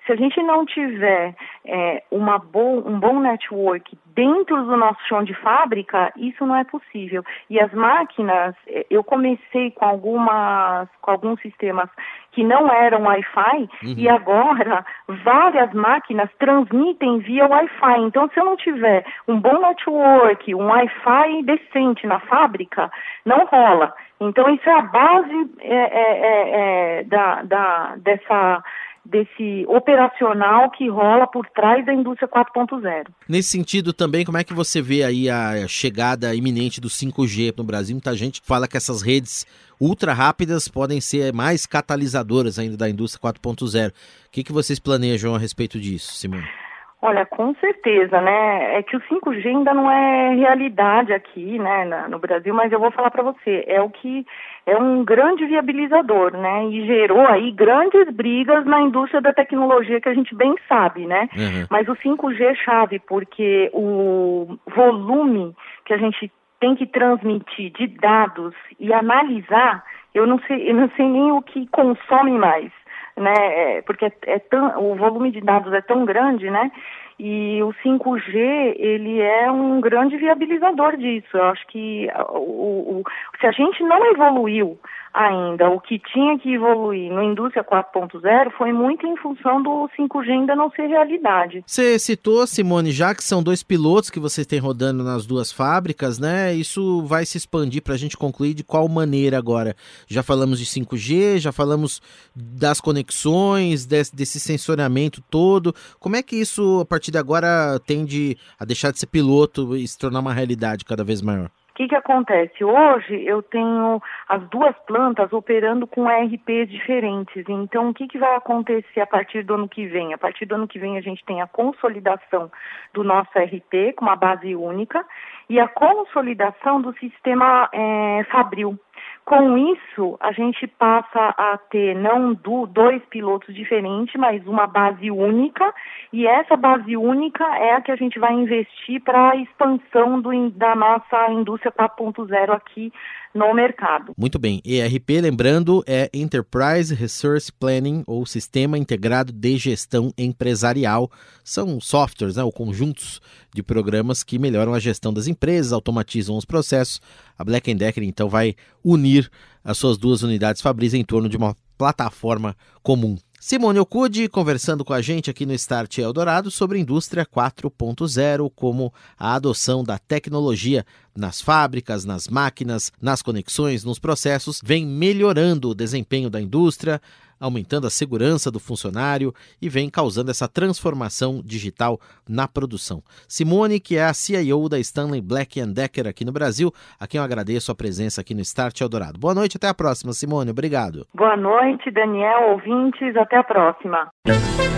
Se 0.06 0.12
a 0.12 0.16
gente 0.16 0.40
não 0.42 0.64
tiver 0.64 1.34
é, 1.64 2.02
uma 2.12 2.38
bom, 2.38 2.78
um 2.78 3.00
bom 3.00 3.18
network 3.18 3.98
dentro 4.14 4.64
do 4.64 4.76
nosso 4.76 5.00
chão 5.08 5.24
de 5.24 5.34
fábrica, 5.34 6.12
isso 6.16 6.46
não 6.46 6.54
é 6.54 6.62
possível. 6.62 7.24
E 7.50 7.58
as 7.60 7.72
máquinas, 7.74 8.54
é, 8.68 8.86
eu 8.88 9.02
comecei 9.02 9.72
com 9.72 9.84
algumas, 9.84 10.88
com 11.02 11.10
alguns 11.10 11.40
sistemas 11.40 11.90
que 12.30 12.44
não 12.44 12.72
eram 12.72 13.02
Wi-Fi 13.02 13.68
uhum. 13.82 13.94
e 13.96 14.08
agora 14.08 14.84
várias 15.24 15.72
máquinas 15.72 16.30
transmitem 16.38 17.18
via 17.18 17.46
Wi-Fi. 17.46 18.00
Então, 18.02 18.28
se 18.28 18.38
eu 18.38 18.44
não 18.44 18.56
tiver 18.56 19.04
um 19.26 19.40
bom 19.40 19.58
network, 19.58 20.54
um 20.54 20.66
Wi-Fi 20.66 21.42
decente 21.42 22.06
na 22.06 22.20
fábrica, 22.20 22.92
não 23.24 23.44
rola. 23.46 23.92
Então, 24.20 24.48
isso 24.54 24.68
é 24.68 24.72
a 24.72 24.82
base 24.82 25.50
é, 25.60 25.74
é, 25.74 26.20
é, 26.20 27.00
é 27.00 27.04
da, 27.04 27.42
da, 27.42 27.96
dessa 27.96 28.62
desse 29.10 29.64
operacional 29.68 30.70
que 30.70 30.88
rola 30.88 31.26
por 31.26 31.46
trás 31.48 31.84
da 31.86 31.94
indústria 31.94 32.28
4.0. 32.28 33.06
Nesse 33.28 33.50
sentido 33.50 33.92
também, 33.92 34.24
como 34.24 34.38
é 34.38 34.44
que 34.44 34.52
você 34.52 34.82
vê 34.82 35.02
aí 35.02 35.30
a 35.30 35.66
chegada 35.68 36.34
iminente 36.34 36.80
do 36.80 36.88
5G 36.88 37.54
no 37.56 37.64
Brasil? 37.64 37.94
Muita 37.94 38.14
gente 38.14 38.40
fala 38.44 38.68
que 38.68 38.76
essas 38.76 39.02
redes 39.02 39.46
ultra 39.80 40.12
rápidas 40.12 40.68
podem 40.68 41.00
ser 41.00 41.32
mais 41.32 41.66
catalisadoras 41.66 42.58
ainda 42.58 42.76
da 42.76 42.88
indústria 42.88 43.32
4.0. 43.32 43.90
O 43.90 43.92
que, 44.30 44.44
que 44.44 44.52
vocês 44.52 44.78
planejam 44.78 45.34
a 45.34 45.38
respeito 45.38 45.78
disso, 45.78 46.14
Simone? 46.14 46.65
Olha, 47.02 47.26
com 47.26 47.54
certeza, 47.56 48.20
né? 48.22 48.78
É 48.78 48.82
que 48.82 48.96
o 48.96 49.00
5G 49.00 49.46
ainda 49.46 49.74
não 49.74 49.90
é 49.90 50.34
realidade 50.34 51.12
aqui, 51.12 51.58
né, 51.58 51.84
no 52.08 52.18
Brasil, 52.18 52.54
mas 52.54 52.72
eu 52.72 52.80
vou 52.80 52.90
falar 52.90 53.10
para 53.10 53.22
você, 53.22 53.64
é 53.66 53.82
o 53.82 53.90
que 53.90 54.26
é 54.64 54.76
um 54.76 55.04
grande 55.04 55.44
viabilizador, 55.44 56.32
né? 56.36 56.64
E 56.66 56.86
gerou 56.86 57.26
aí 57.28 57.52
grandes 57.52 58.08
brigas 58.10 58.64
na 58.64 58.80
indústria 58.80 59.20
da 59.20 59.32
tecnologia 59.32 60.00
que 60.00 60.08
a 60.08 60.14
gente 60.14 60.34
bem 60.34 60.54
sabe, 60.66 61.06
né? 61.06 61.28
Uhum. 61.36 61.66
Mas 61.70 61.86
o 61.86 61.94
5G 61.94 62.40
é 62.40 62.54
chave 62.54 62.98
porque 62.98 63.70
o 63.74 64.56
volume 64.74 65.54
que 65.84 65.92
a 65.92 65.98
gente 65.98 66.32
tem 66.58 66.74
que 66.74 66.86
transmitir 66.86 67.70
de 67.72 67.86
dados 67.88 68.54
e 68.80 68.92
analisar, 68.92 69.84
eu 70.14 70.26
não 70.26 70.40
sei, 70.40 70.70
eu 70.70 70.74
não 70.74 70.90
sei 70.96 71.06
nem 71.06 71.30
o 71.30 71.42
que 71.42 71.66
consome 71.68 72.32
mais 72.32 72.72
né? 73.16 73.34
É, 73.78 73.82
porque 73.82 74.12
é, 74.26 74.38
tão, 74.38 74.92
o 74.92 74.94
volume 74.96 75.30
de 75.30 75.40
dados 75.40 75.72
é 75.72 75.80
tão 75.80 76.04
grande, 76.04 76.50
né? 76.50 76.70
E 77.18 77.62
o 77.62 77.72
5G, 77.82 78.74
ele 78.76 79.20
é 79.20 79.50
um 79.50 79.80
grande 79.80 80.16
viabilizador 80.16 80.96
disso. 80.96 81.28
Eu 81.34 81.44
acho 81.44 81.66
que 81.68 82.08
o, 82.30 83.00
o, 83.00 83.04
se 83.40 83.46
a 83.46 83.52
gente 83.52 83.82
não 83.82 84.04
evoluiu 84.12 84.78
ainda. 85.16 85.70
O 85.70 85.80
que 85.80 85.98
tinha 85.98 86.38
que 86.38 86.52
evoluir 86.52 87.10
no 87.10 87.22
indústria 87.22 87.64
4.0 87.64 88.50
foi 88.56 88.72
muito 88.72 89.06
em 89.06 89.16
função 89.16 89.62
do 89.62 89.88
5G 89.98 90.30
ainda 90.30 90.54
não 90.54 90.70
ser 90.70 90.86
realidade. 90.86 91.64
Você 91.66 91.98
citou, 91.98 92.46
Simone, 92.46 92.92
já 92.92 93.14
que 93.14 93.24
são 93.24 93.42
dois 93.42 93.62
pilotos 93.62 94.10
que 94.10 94.20
vocês 94.20 94.46
têm 94.46 94.58
rodando 94.58 95.02
nas 95.02 95.24
duas 95.24 95.50
fábricas, 95.50 96.18
né? 96.18 96.52
Isso 96.52 97.02
vai 97.06 97.24
se 97.24 97.38
expandir 97.38 97.82
para 97.82 97.94
a 97.94 97.96
gente 97.96 98.16
concluir 98.16 98.52
de 98.52 98.62
qual 98.62 98.86
maneira 98.88 99.38
agora? 99.38 99.74
Já 100.06 100.22
falamos 100.22 100.58
de 100.58 100.66
5G, 100.66 101.38
já 101.38 101.52
falamos 101.52 102.02
das 102.34 102.80
conexões, 102.80 103.86
desse, 103.86 104.14
desse 104.14 104.38
sensoriamento 104.38 105.22
todo. 105.30 105.74
Como 105.98 106.16
é 106.16 106.22
que 106.22 106.36
isso, 106.36 106.80
a 106.80 106.84
partir 106.84 107.05
de 107.10 107.18
agora, 107.18 107.78
tende 107.86 108.36
a 108.58 108.64
deixar 108.64 108.92
de 108.92 108.98
ser 108.98 109.06
piloto 109.06 109.76
e 109.76 109.86
se 109.86 109.98
tornar 109.98 110.20
uma 110.20 110.32
realidade 110.32 110.84
cada 110.84 111.04
vez 111.04 111.22
maior? 111.22 111.50
O 111.70 111.74
que, 111.76 111.88
que 111.88 111.94
acontece? 111.94 112.64
Hoje 112.64 113.22
eu 113.26 113.42
tenho 113.42 114.00
as 114.26 114.42
duas 114.48 114.74
plantas 114.86 115.30
operando 115.30 115.86
com 115.86 116.10
ERPs 116.10 116.70
diferentes. 116.70 117.44
Então, 117.46 117.90
o 117.90 117.94
que, 117.94 118.08
que 118.08 118.18
vai 118.18 118.34
acontecer 118.34 119.00
a 119.00 119.06
partir 119.06 119.42
do 119.42 119.52
ano 119.52 119.68
que 119.68 119.86
vem? 119.86 120.14
A 120.14 120.18
partir 120.18 120.46
do 120.46 120.54
ano 120.54 120.66
que 120.66 120.78
vem, 120.78 120.96
a 120.96 121.02
gente 121.02 121.22
tem 121.26 121.42
a 121.42 121.46
consolidação 121.46 122.50
do 122.94 123.04
nosso 123.04 123.28
ERP 123.38 123.94
com 123.94 124.06
uma 124.06 124.16
base 124.16 124.56
única 124.56 125.04
e 125.50 125.60
a 125.60 125.68
consolidação 125.68 126.80
do 126.80 126.94
sistema 126.94 127.68
é, 127.70 128.24
Fabril. 128.30 128.78
Com 129.26 129.58
isso, 129.58 130.16
a 130.20 130.30
gente 130.30 130.68
passa 130.68 131.34
a 131.36 131.58
ter 131.68 131.96
não 131.96 132.32
do, 132.32 132.64
dois 132.64 133.02
pilotos 133.06 133.52
diferentes, 133.52 134.14
mas 134.14 134.46
uma 134.46 134.68
base 134.68 135.10
única, 135.10 135.74
e 136.12 136.28
essa 136.28 136.56
base 136.56 136.96
única 136.96 137.44
é 137.58 137.72
a 137.72 137.80
que 137.80 137.90
a 137.90 137.96
gente 137.96 138.20
vai 138.20 138.32
investir 138.32 139.02
para 139.02 139.32
a 139.32 139.36
expansão 139.36 140.20
do, 140.20 140.30
da 140.50 140.76
nossa 140.76 141.28
indústria 141.32 141.72
4.0 141.72 142.50
aqui 142.50 142.92
no 143.36 143.52
mercado. 143.54 144.12
Muito 144.16 144.38
bem. 144.38 144.60
ERP, 144.64 145.20
lembrando, 145.20 145.84
é 145.86 146.10
Enterprise 146.12 146.94
Resource 146.94 147.52
Planning 147.52 148.02
ou 148.06 148.24
Sistema 148.24 148.78
Integrado 148.78 149.32
de 149.32 149.56
Gestão 149.58 150.12
Empresarial. 150.16 151.10
São 151.44 151.80
softwares, 151.80 152.36
né, 152.36 152.42
ou 152.42 152.50
conjuntos 152.50 153.20
de 153.54 153.62
programas 153.62 154.24
que 154.24 154.38
melhoram 154.38 154.74
a 154.74 154.80
gestão 154.80 155.12
das 155.12 155.26
empresas, 155.26 155.72
automatizam 155.72 156.36
os 156.36 156.44
processos. 156.44 157.00
A 157.38 157.44
Black 157.44 157.72
Decker, 157.74 158.02
então, 158.02 158.28
vai 158.28 158.54
unir 158.82 159.30
as 159.62 159.76
suas 159.78 159.98
duas 159.98 160.22
unidades 160.22 160.62
Fabris 160.62 160.94
em 160.94 161.04
torno 161.04 161.28
de 161.28 161.36
uma 161.36 161.54
plataforma 161.76 162.56
comum. 162.82 163.16
Simone 163.38 163.78
Okude 163.78 164.28
conversando 164.28 164.84
com 164.84 164.92
a 164.92 165.02
gente 165.02 165.30
aqui 165.30 165.44
no 165.44 165.52
Start 165.52 165.98
Eldorado 165.98 166.50
sobre 166.50 166.78
indústria 166.78 167.24
4.0, 167.24 168.50
como 168.54 168.92
a 169.18 169.34
adoção 169.34 169.84
da 169.84 169.98
tecnologia 169.98 170.86
nas 171.14 171.40
fábricas, 171.40 172.04
nas 172.04 172.28
máquinas, 172.28 172.90
nas 173.00 173.22
conexões, 173.22 173.84
nos 173.84 173.98
processos, 173.98 174.60
vem 174.64 174.86
melhorando 174.86 175.70
o 175.70 175.74
desempenho 175.74 176.30
da 176.30 176.40
indústria, 176.40 177.00
aumentando 177.40 177.86
a 177.86 177.90
segurança 177.90 178.50
do 178.50 178.58
funcionário 178.58 179.32
e 179.60 179.68
vem 179.68 179.88
causando 179.88 180.30
essa 180.30 180.48
transformação 180.48 181.42
digital 181.44 182.00
na 182.28 182.48
produção. 182.48 183.02
Simone, 183.28 183.80
que 183.80 183.96
é 183.96 184.04
a 184.04 184.14
CIO 184.14 184.68
da 184.68 184.78
Stanley 184.78 185.20
Black 185.20 185.64
Decker 185.66 186.06
aqui 186.06 186.24
no 186.24 186.32
Brasil, 186.32 186.72
a 186.98 187.06
quem 187.06 187.18
eu 187.18 187.24
agradeço 187.24 187.70
a 187.70 187.74
presença 187.74 188.20
aqui 188.20 188.34
no 188.34 188.40
Start 188.40 188.80
Eldorado. 188.80 189.18
Boa 189.18 189.34
noite, 189.34 189.56
até 189.56 189.68
a 189.68 189.74
próxima, 189.74 190.12
Simone, 190.12 190.50
obrigado. 190.50 191.06
Boa 191.14 191.36
noite, 191.36 191.90
Daniel, 191.90 192.52
ouvintes, 192.52 193.16
até 193.16 193.36
a 193.36 193.44
próxima. 193.44 194.08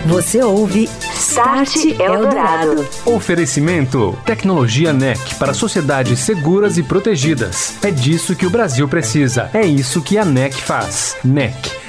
Você 0.05 0.41
ouve 0.41 0.85
Start 0.85 1.75
Eldorado. 1.99 2.81
Oferecimento: 3.05 4.17
Tecnologia 4.25 4.91
NEC 4.91 5.35
para 5.37 5.53
sociedades 5.53 6.19
seguras 6.19 6.77
e 6.77 6.83
protegidas. 6.83 7.77
É 7.83 7.91
disso 7.91 8.35
que 8.35 8.45
o 8.45 8.49
Brasil 8.49 8.87
precisa. 8.87 9.49
É 9.53 9.61
isso 9.61 10.03
que 10.03 10.17
a 10.17 10.25
NEC 10.25 10.53
faz. 10.53 11.19
NEC 11.23 11.88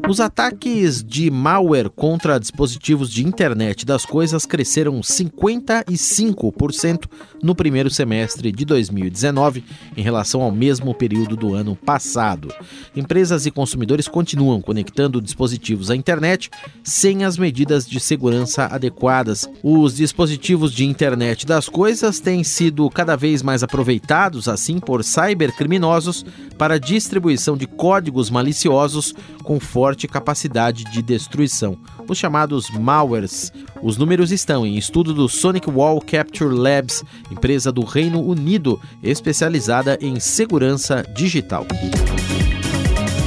Os 0.11 0.19
ataques 0.19 1.01
de 1.01 1.31
malware 1.31 1.89
contra 1.89 2.37
dispositivos 2.37 3.09
de 3.09 3.25
internet 3.25 3.85
das 3.85 4.05
coisas 4.05 4.45
cresceram 4.45 4.99
55% 4.99 7.05
no 7.41 7.55
primeiro 7.55 7.89
semestre 7.89 8.51
de 8.51 8.65
2019 8.65 9.63
em 9.95 10.01
relação 10.01 10.41
ao 10.41 10.51
mesmo 10.51 10.93
período 10.93 11.37
do 11.37 11.55
ano 11.55 11.77
passado. 11.77 12.53
Empresas 12.93 13.45
e 13.45 13.51
consumidores 13.51 14.09
continuam 14.09 14.61
conectando 14.61 15.21
dispositivos 15.21 15.89
à 15.89 15.95
internet 15.95 16.49
sem 16.83 17.23
as 17.23 17.37
medidas 17.37 17.87
de 17.87 17.97
segurança 17.97 18.65
adequadas. 18.65 19.49
Os 19.63 19.95
dispositivos 19.95 20.73
de 20.73 20.85
internet 20.85 21.45
das 21.45 21.69
coisas 21.69 22.19
têm 22.19 22.43
sido 22.43 22.89
cada 22.89 23.15
vez 23.15 23.41
mais 23.41 23.63
aproveitados 23.63 24.49
assim 24.49 24.77
por 24.77 25.05
cybercriminosos 25.05 26.25
para 26.57 26.77
distribuição 26.77 27.55
de 27.55 27.65
códigos 27.65 28.29
maliciosos 28.29 29.15
com 29.41 29.57
forte 29.57 30.00
capacidade 30.07 30.83
de 30.85 31.01
destruição, 31.01 31.77
os 32.07 32.17
chamados 32.17 32.69
malwares. 32.69 33.51
Os 33.81 33.97
números 33.97 34.31
estão 34.31 34.65
em 34.65 34.77
estudo 34.77 35.13
do 35.13 35.27
Sonic 35.27 35.69
Wall 35.69 36.01
Capture 36.01 36.53
Labs, 36.53 37.03
empresa 37.31 37.71
do 37.71 37.83
Reino 37.83 38.21
Unido 38.21 38.79
especializada 39.03 39.97
em 40.01 40.19
segurança 40.19 41.03
digital. 41.15 41.65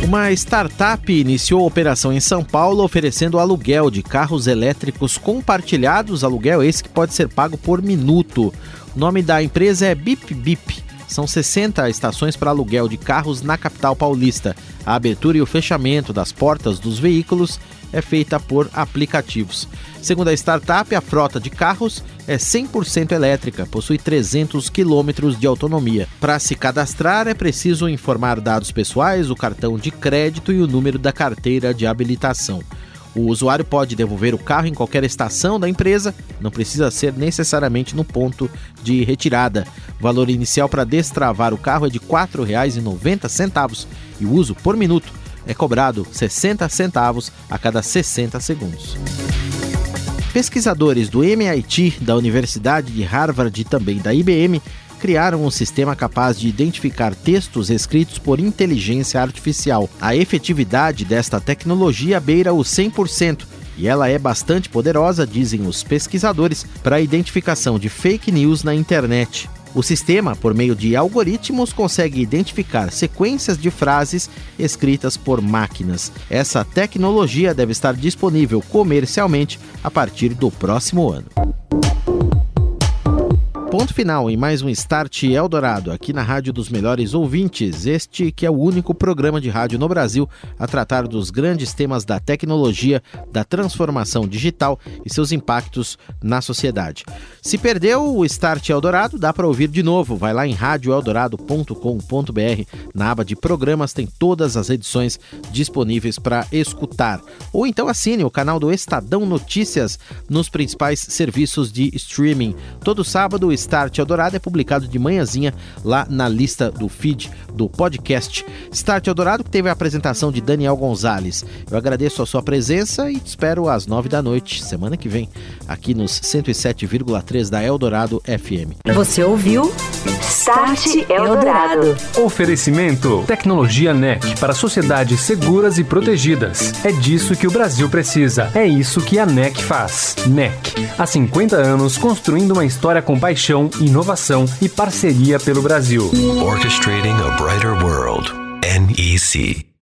Uma 0.04 0.30
startup 0.32 1.10
iniciou 1.10 1.66
operação 1.66 2.12
em 2.12 2.20
São 2.20 2.44
Paulo 2.44 2.84
oferecendo 2.84 3.38
aluguel 3.38 3.90
de 3.90 4.02
carros 4.02 4.46
elétricos 4.46 5.16
compartilhados, 5.16 6.22
aluguel 6.22 6.62
esse 6.62 6.82
que 6.82 6.90
pode 6.90 7.14
ser 7.14 7.28
pago 7.28 7.56
por 7.56 7.80
minuto. 7.80 8.52
O 8.94 8.98
nome 8.98 9.22
da 9.22 9.42
empresa 9.42 9.87
é 9.87 9.94
Bip 9.94 10.34
Bip. 10.34 10.84
São 11.14 11.29
60 11.29 11.88
estações 11.88 12.35
para 12.35 12.50
aluguel 12.50 12.88
de 12.88 12.96
carros 12.96 13.40
na 13.40 13.57
capital 13.57 13.94
paulista. 13.94 14.57
A 14.85 14.96
abertura 14.96 15.38
e 15.38 15.40
o 15.40 15.46
fechamento 15.46 16.12
das 16.12 16.33
portas 16.33 16.81
dos 16.81 16.98
veículos 16.98 17.61
é 17.92 18.03
feita 18.03 18.40
por 18.40 18.68
aplicativos. 18.74 19.68
Segundo 20.03 20.27
a 20.27 20.33
startup, 20.33 20.92
a 20.92 21.00
frota 21.00 21.38
de 21.38 21.50
carros 21.50 22.03
é 22.27 22.37
100% 22.37 23.12
elétrica, 23.12 23.64
possui 23.64 23.96
300 23.96 24.68
quilômetros 24.68 25.38
de 25.38 25.46
autonomia. 25.46 26.09
Para 26.20 26.40
se 26.40 26.57
cadastrar, 26.57 27.29
é 27.29 27.35
preciso 27.35 27.88
informar 27.88 28.40
dados 28.40 28.72
pessoais, 28.72 29.31
o 29.31 29.37
cartão 29.37 29.79
de 29.79 29.92
crédito 29.92 30.53
e 30.53 30.61
o 30.61 30.66
número 30.66 30.98
da 30.98 31.12
carteira 31.12 31.72
de 31.72 31.87
habilitação. 31.87 32.61
O 33.14 33.29
usuário 33.29 33.64
pode 33.64 33.94
devolver 33.94 34.35
o 34.35 34.38
carro 34.38 34.66
em 34.66 34.74
qualquer 34.74 35.05
estação 35.05 35.59
da 35.61 35.68
empresa, 35.68 36.14
não 36.40 36.50
precisa 36.50 36.90
ser 36.90 37.12
necessariamente 37.12 37.94
no 37.94 38.05
ponto 38.05 38.50
de 38.83 39.05
retirada. 39.05 39.64
O 40.00 40.03
valor 40.03 40.29
inicial 40.29 40.68
para 40.68 40.85
destravar 40.85 41.55
o 41.55 41.59
carro 41.59 41.87
é 41.87 41.90
de 41.90 41.98
R$ 41.98 42.07
4,90 42.07 43.87
e 44.20 44.24
o 44.24 44.33
uso 44.33 44.55
por 44.55 44.77
minuto 44.77 45.12
é 45.46 45.55
cobrado 45.55 46.07
60 46.11 46.68
centavos 46.68 47.31
a 47.48 47.59
cada 47.59 47.83
60 47.83 48.40
segundos. 48.40 48.96
Pesquisadores 50.33 51.09
do 51.09 51.22
MIT, 51.22 51.98
da 52.00 52.16
Universidade 52.16 52.90
de 52.90 53.05
Harvard 53.05 53.61
e 53.61 53.64
também 53.64 53.98
da 53.98 54.12
IBM 54.12 54.61
criaram 55.04 55.44
um 55.44 55.50
sistema 55.50 55.94
capaz 55.94 56.40
de 56.40 56.48
identificar 56.48 57.14
textos 57.14 57.68
escritos 57.68 58.18
por 58.18 58.40
inteligência 58.40 59.20
artificial. 59.20 59.86
A 60.00 60.16
efetividade 60.16 61.04
desta 61.04 61.38
tecnologia 61.38 62.18
beira 62.18 62.54
os 62.54 62.68
100%. 62.68 63.42
E 63.76 63.86
ela 63.86 64.08
é 64.08 64.18
bastante 64.18 64.70
poderosa, 64.70 65.26
dizem 65.26 65.66
os 65.66 65.82
pesquisadores, 65.82 66.64
para 66.82 66.96
a 66.96 67.00
identificação 67.02 67.78
de 67.78 67.90
fake 67.90 68.32
news 68.32 68.64
na 68.64 68.74
internet. 68.74 69.50
O 69.74 69.82
sistema, 69.82 70.34
por 70.34 70.54
meio 70.54 70.74
de 70.74 70.96
algoritmos, 70.96 71.70
consegue 71.70 72.22
identificar 72.22 72.90
sequências 72.90 73.58
de 73.58 73.70
frases 73.70 74.30
escritas 74.58 75.18
por 75.18 75.42
máquinas. 75.42 76.10
Essa 76.30 76.64
tecnologia 76.64 77.52
deve 77.52 77.72
estar 77.72 77.92
disponível 77.92 78.62
comercialmente 78.70 79.60
a 79.82 79.90
partir 79.90 80.30
do 80.30 80.50
próximo 80.50 81.10
ano 81.12 81.53
ponto 83.76 83.92
final 83.92 84.30
em 84.30 84.37
mais 84.37 84.62
um 84.62 84.68
Start 84.68 85.24
Eldorado, 85.24 85.90
aqui 85.90 86.12
na 86.12 86.22
Rádio 86.22 86.52
dos 86.52 86.68
Melhores 86.68 87.12
Ouvintes. 87.12 87.87
Este 87.87 88.30
que 88.30 88.46
é 88.46 88.50
o 88.50 88.54
único 88.54 88.94
programa 88.94 89.40
de 89.40 89.48
rádio 89.48 89.80
no 89.80 89.88
Brasil 89.88 90.30
a 90.56 90.64
tratar 90.64 91.08
dos 91.08 91.28
grandes 91.28 91.74
temas 91.74 92.04
da 92.04 92.20
tecnologia, 92.20 93.02
da 93.32 93.42
transformação 93.42 94.28
digital 94.28 94.78
e 95.04 95.12
seus 95.12 95.32
impactos 95.32 95.98
na 96.22 96.40
sociedade. 96.40 97.04
Se 97.42 97.58
perdeu 97.58 98.16
o 98.16 98.24
Start 98.24 98.68
Eldorado, 98.68 99.18
dá 99.18 99.32
para 99.32 99.48
ouvir 99.48 99.66
de 99.66 99.82
novo. 99.82 100.16
Vai 100.16 100.32
lá 100.32 100.46
em 100.46 100.52
radioeldorado.com.br. 100.52 102.62
Na 102.94 103.10
aba 103.10 103.24
de 103.24 103.34
programas 103.34 103.92
tem 103.92 104.06
todas 104.06 104.56
as 104.56 104.70
edições 104.70 105.18
disponíveis 105.50 106.16
para 106.16 106.46
escutar. 106.52 107.20
Ou 107.52 107.66
então 107.66 107.88
assine 107.88 108.22
o 108.22 108.30
canal 108.30 108.60
do 108.60 108.72
Estadão 108.72 109.26
Notícias 109.26 109.98
nos 110.30 110.48
principais 110.48 111.00
serviços 111.00 111.72
de 111.72 111.90
streaming. 111.96 112.54
Todo 112.84 113.02
sábado, 113.02 113.52
Start 113.64 113.98
Eldorado 113.98 114.37
é 114.37 114.38
publicado 114.38 114.87
de 114.87 114.98
manhãzinha 114.98 115.55
lá 115.83 116.07
na 116.09 116.29
lista 116.29 116.70
do 116.70 116.87
feed 116.87 117.31
do 117.55 117.66
podcast. 117.66 118.44
Start 118.70 119.07
Eldorado 119.07 119.42
que 119.42 119.50
teve 119.50 119.70
a 119.70 119.72
apresentação 119.72 120.31
de 120.31 120.42
Daniel 120.42 120.77
Gonzalez. 120.77 121.44
Eu 121.70 121.79
agradeço 121.79 122.22
a 122.22 122.27
sua 122.27 122.42
presença 122.42 123.11
e 123.11 123.18
te 123.18 123.29
espero 123.29 123.68
às 123.68 123.87
nove 123.87 124.09
da 124.09 124.22
noite, 124.22 124.62
semana 124.62 124.98
que 124.98 125.09
vem, 125.09 125.31
aqui 125.66 125.94
nos 125.94 126.12
107,3 126.20 127.48
da 127.48 127.64
Eldorado 127.64 128.22
FM. 128.27 128.77
Você 128.94 129.24
ouviu? 129.24 129.72
Start 130.20 131.09
Eldorado. 131.09 131.96
Oferecimento: 132.22 133.24
Tecnologia 133.27 133.94
NEC 133.94 134.38
para 134.38 134.53
sociedades 134.53 135.20
seguras 135.20 135.79
e 135.79 135.85
protegidas. 135.85 136.85
É 136.85 136.92
disso 136.92 137.35
que 137.35 137.46
o 137.46 137.50
Brasil 137.50 137.88
precisa. 137.88 138.50
É 138.55 138.66
isso 138.66 139.00
que 139.00 139.18
a 139.18 139.24
NEC 139.24 139.62
faz. 139.62 140.16
NEC, 140.27 140.74
há 140.98 141.07
50 141.07 141.57
anos 141.57 141.96
construindo 141.96 142.53
uma 142.53 142.64
história 142.64 143.00
com 143.00 143.18
paixão 143.18 143.53
paixão, 143.54 143.70
inovação 143.80 144.44
e 144.60 144.68
parceria 144.68 145.38
pelo 145.38 145.62
Brasil. 145.62 146.10
Orchestrating 146.42 147.14
a 147.14 147.30
Brighter 147.40 147.72
World. 147.84 148.32
NEC. 148.62 149.73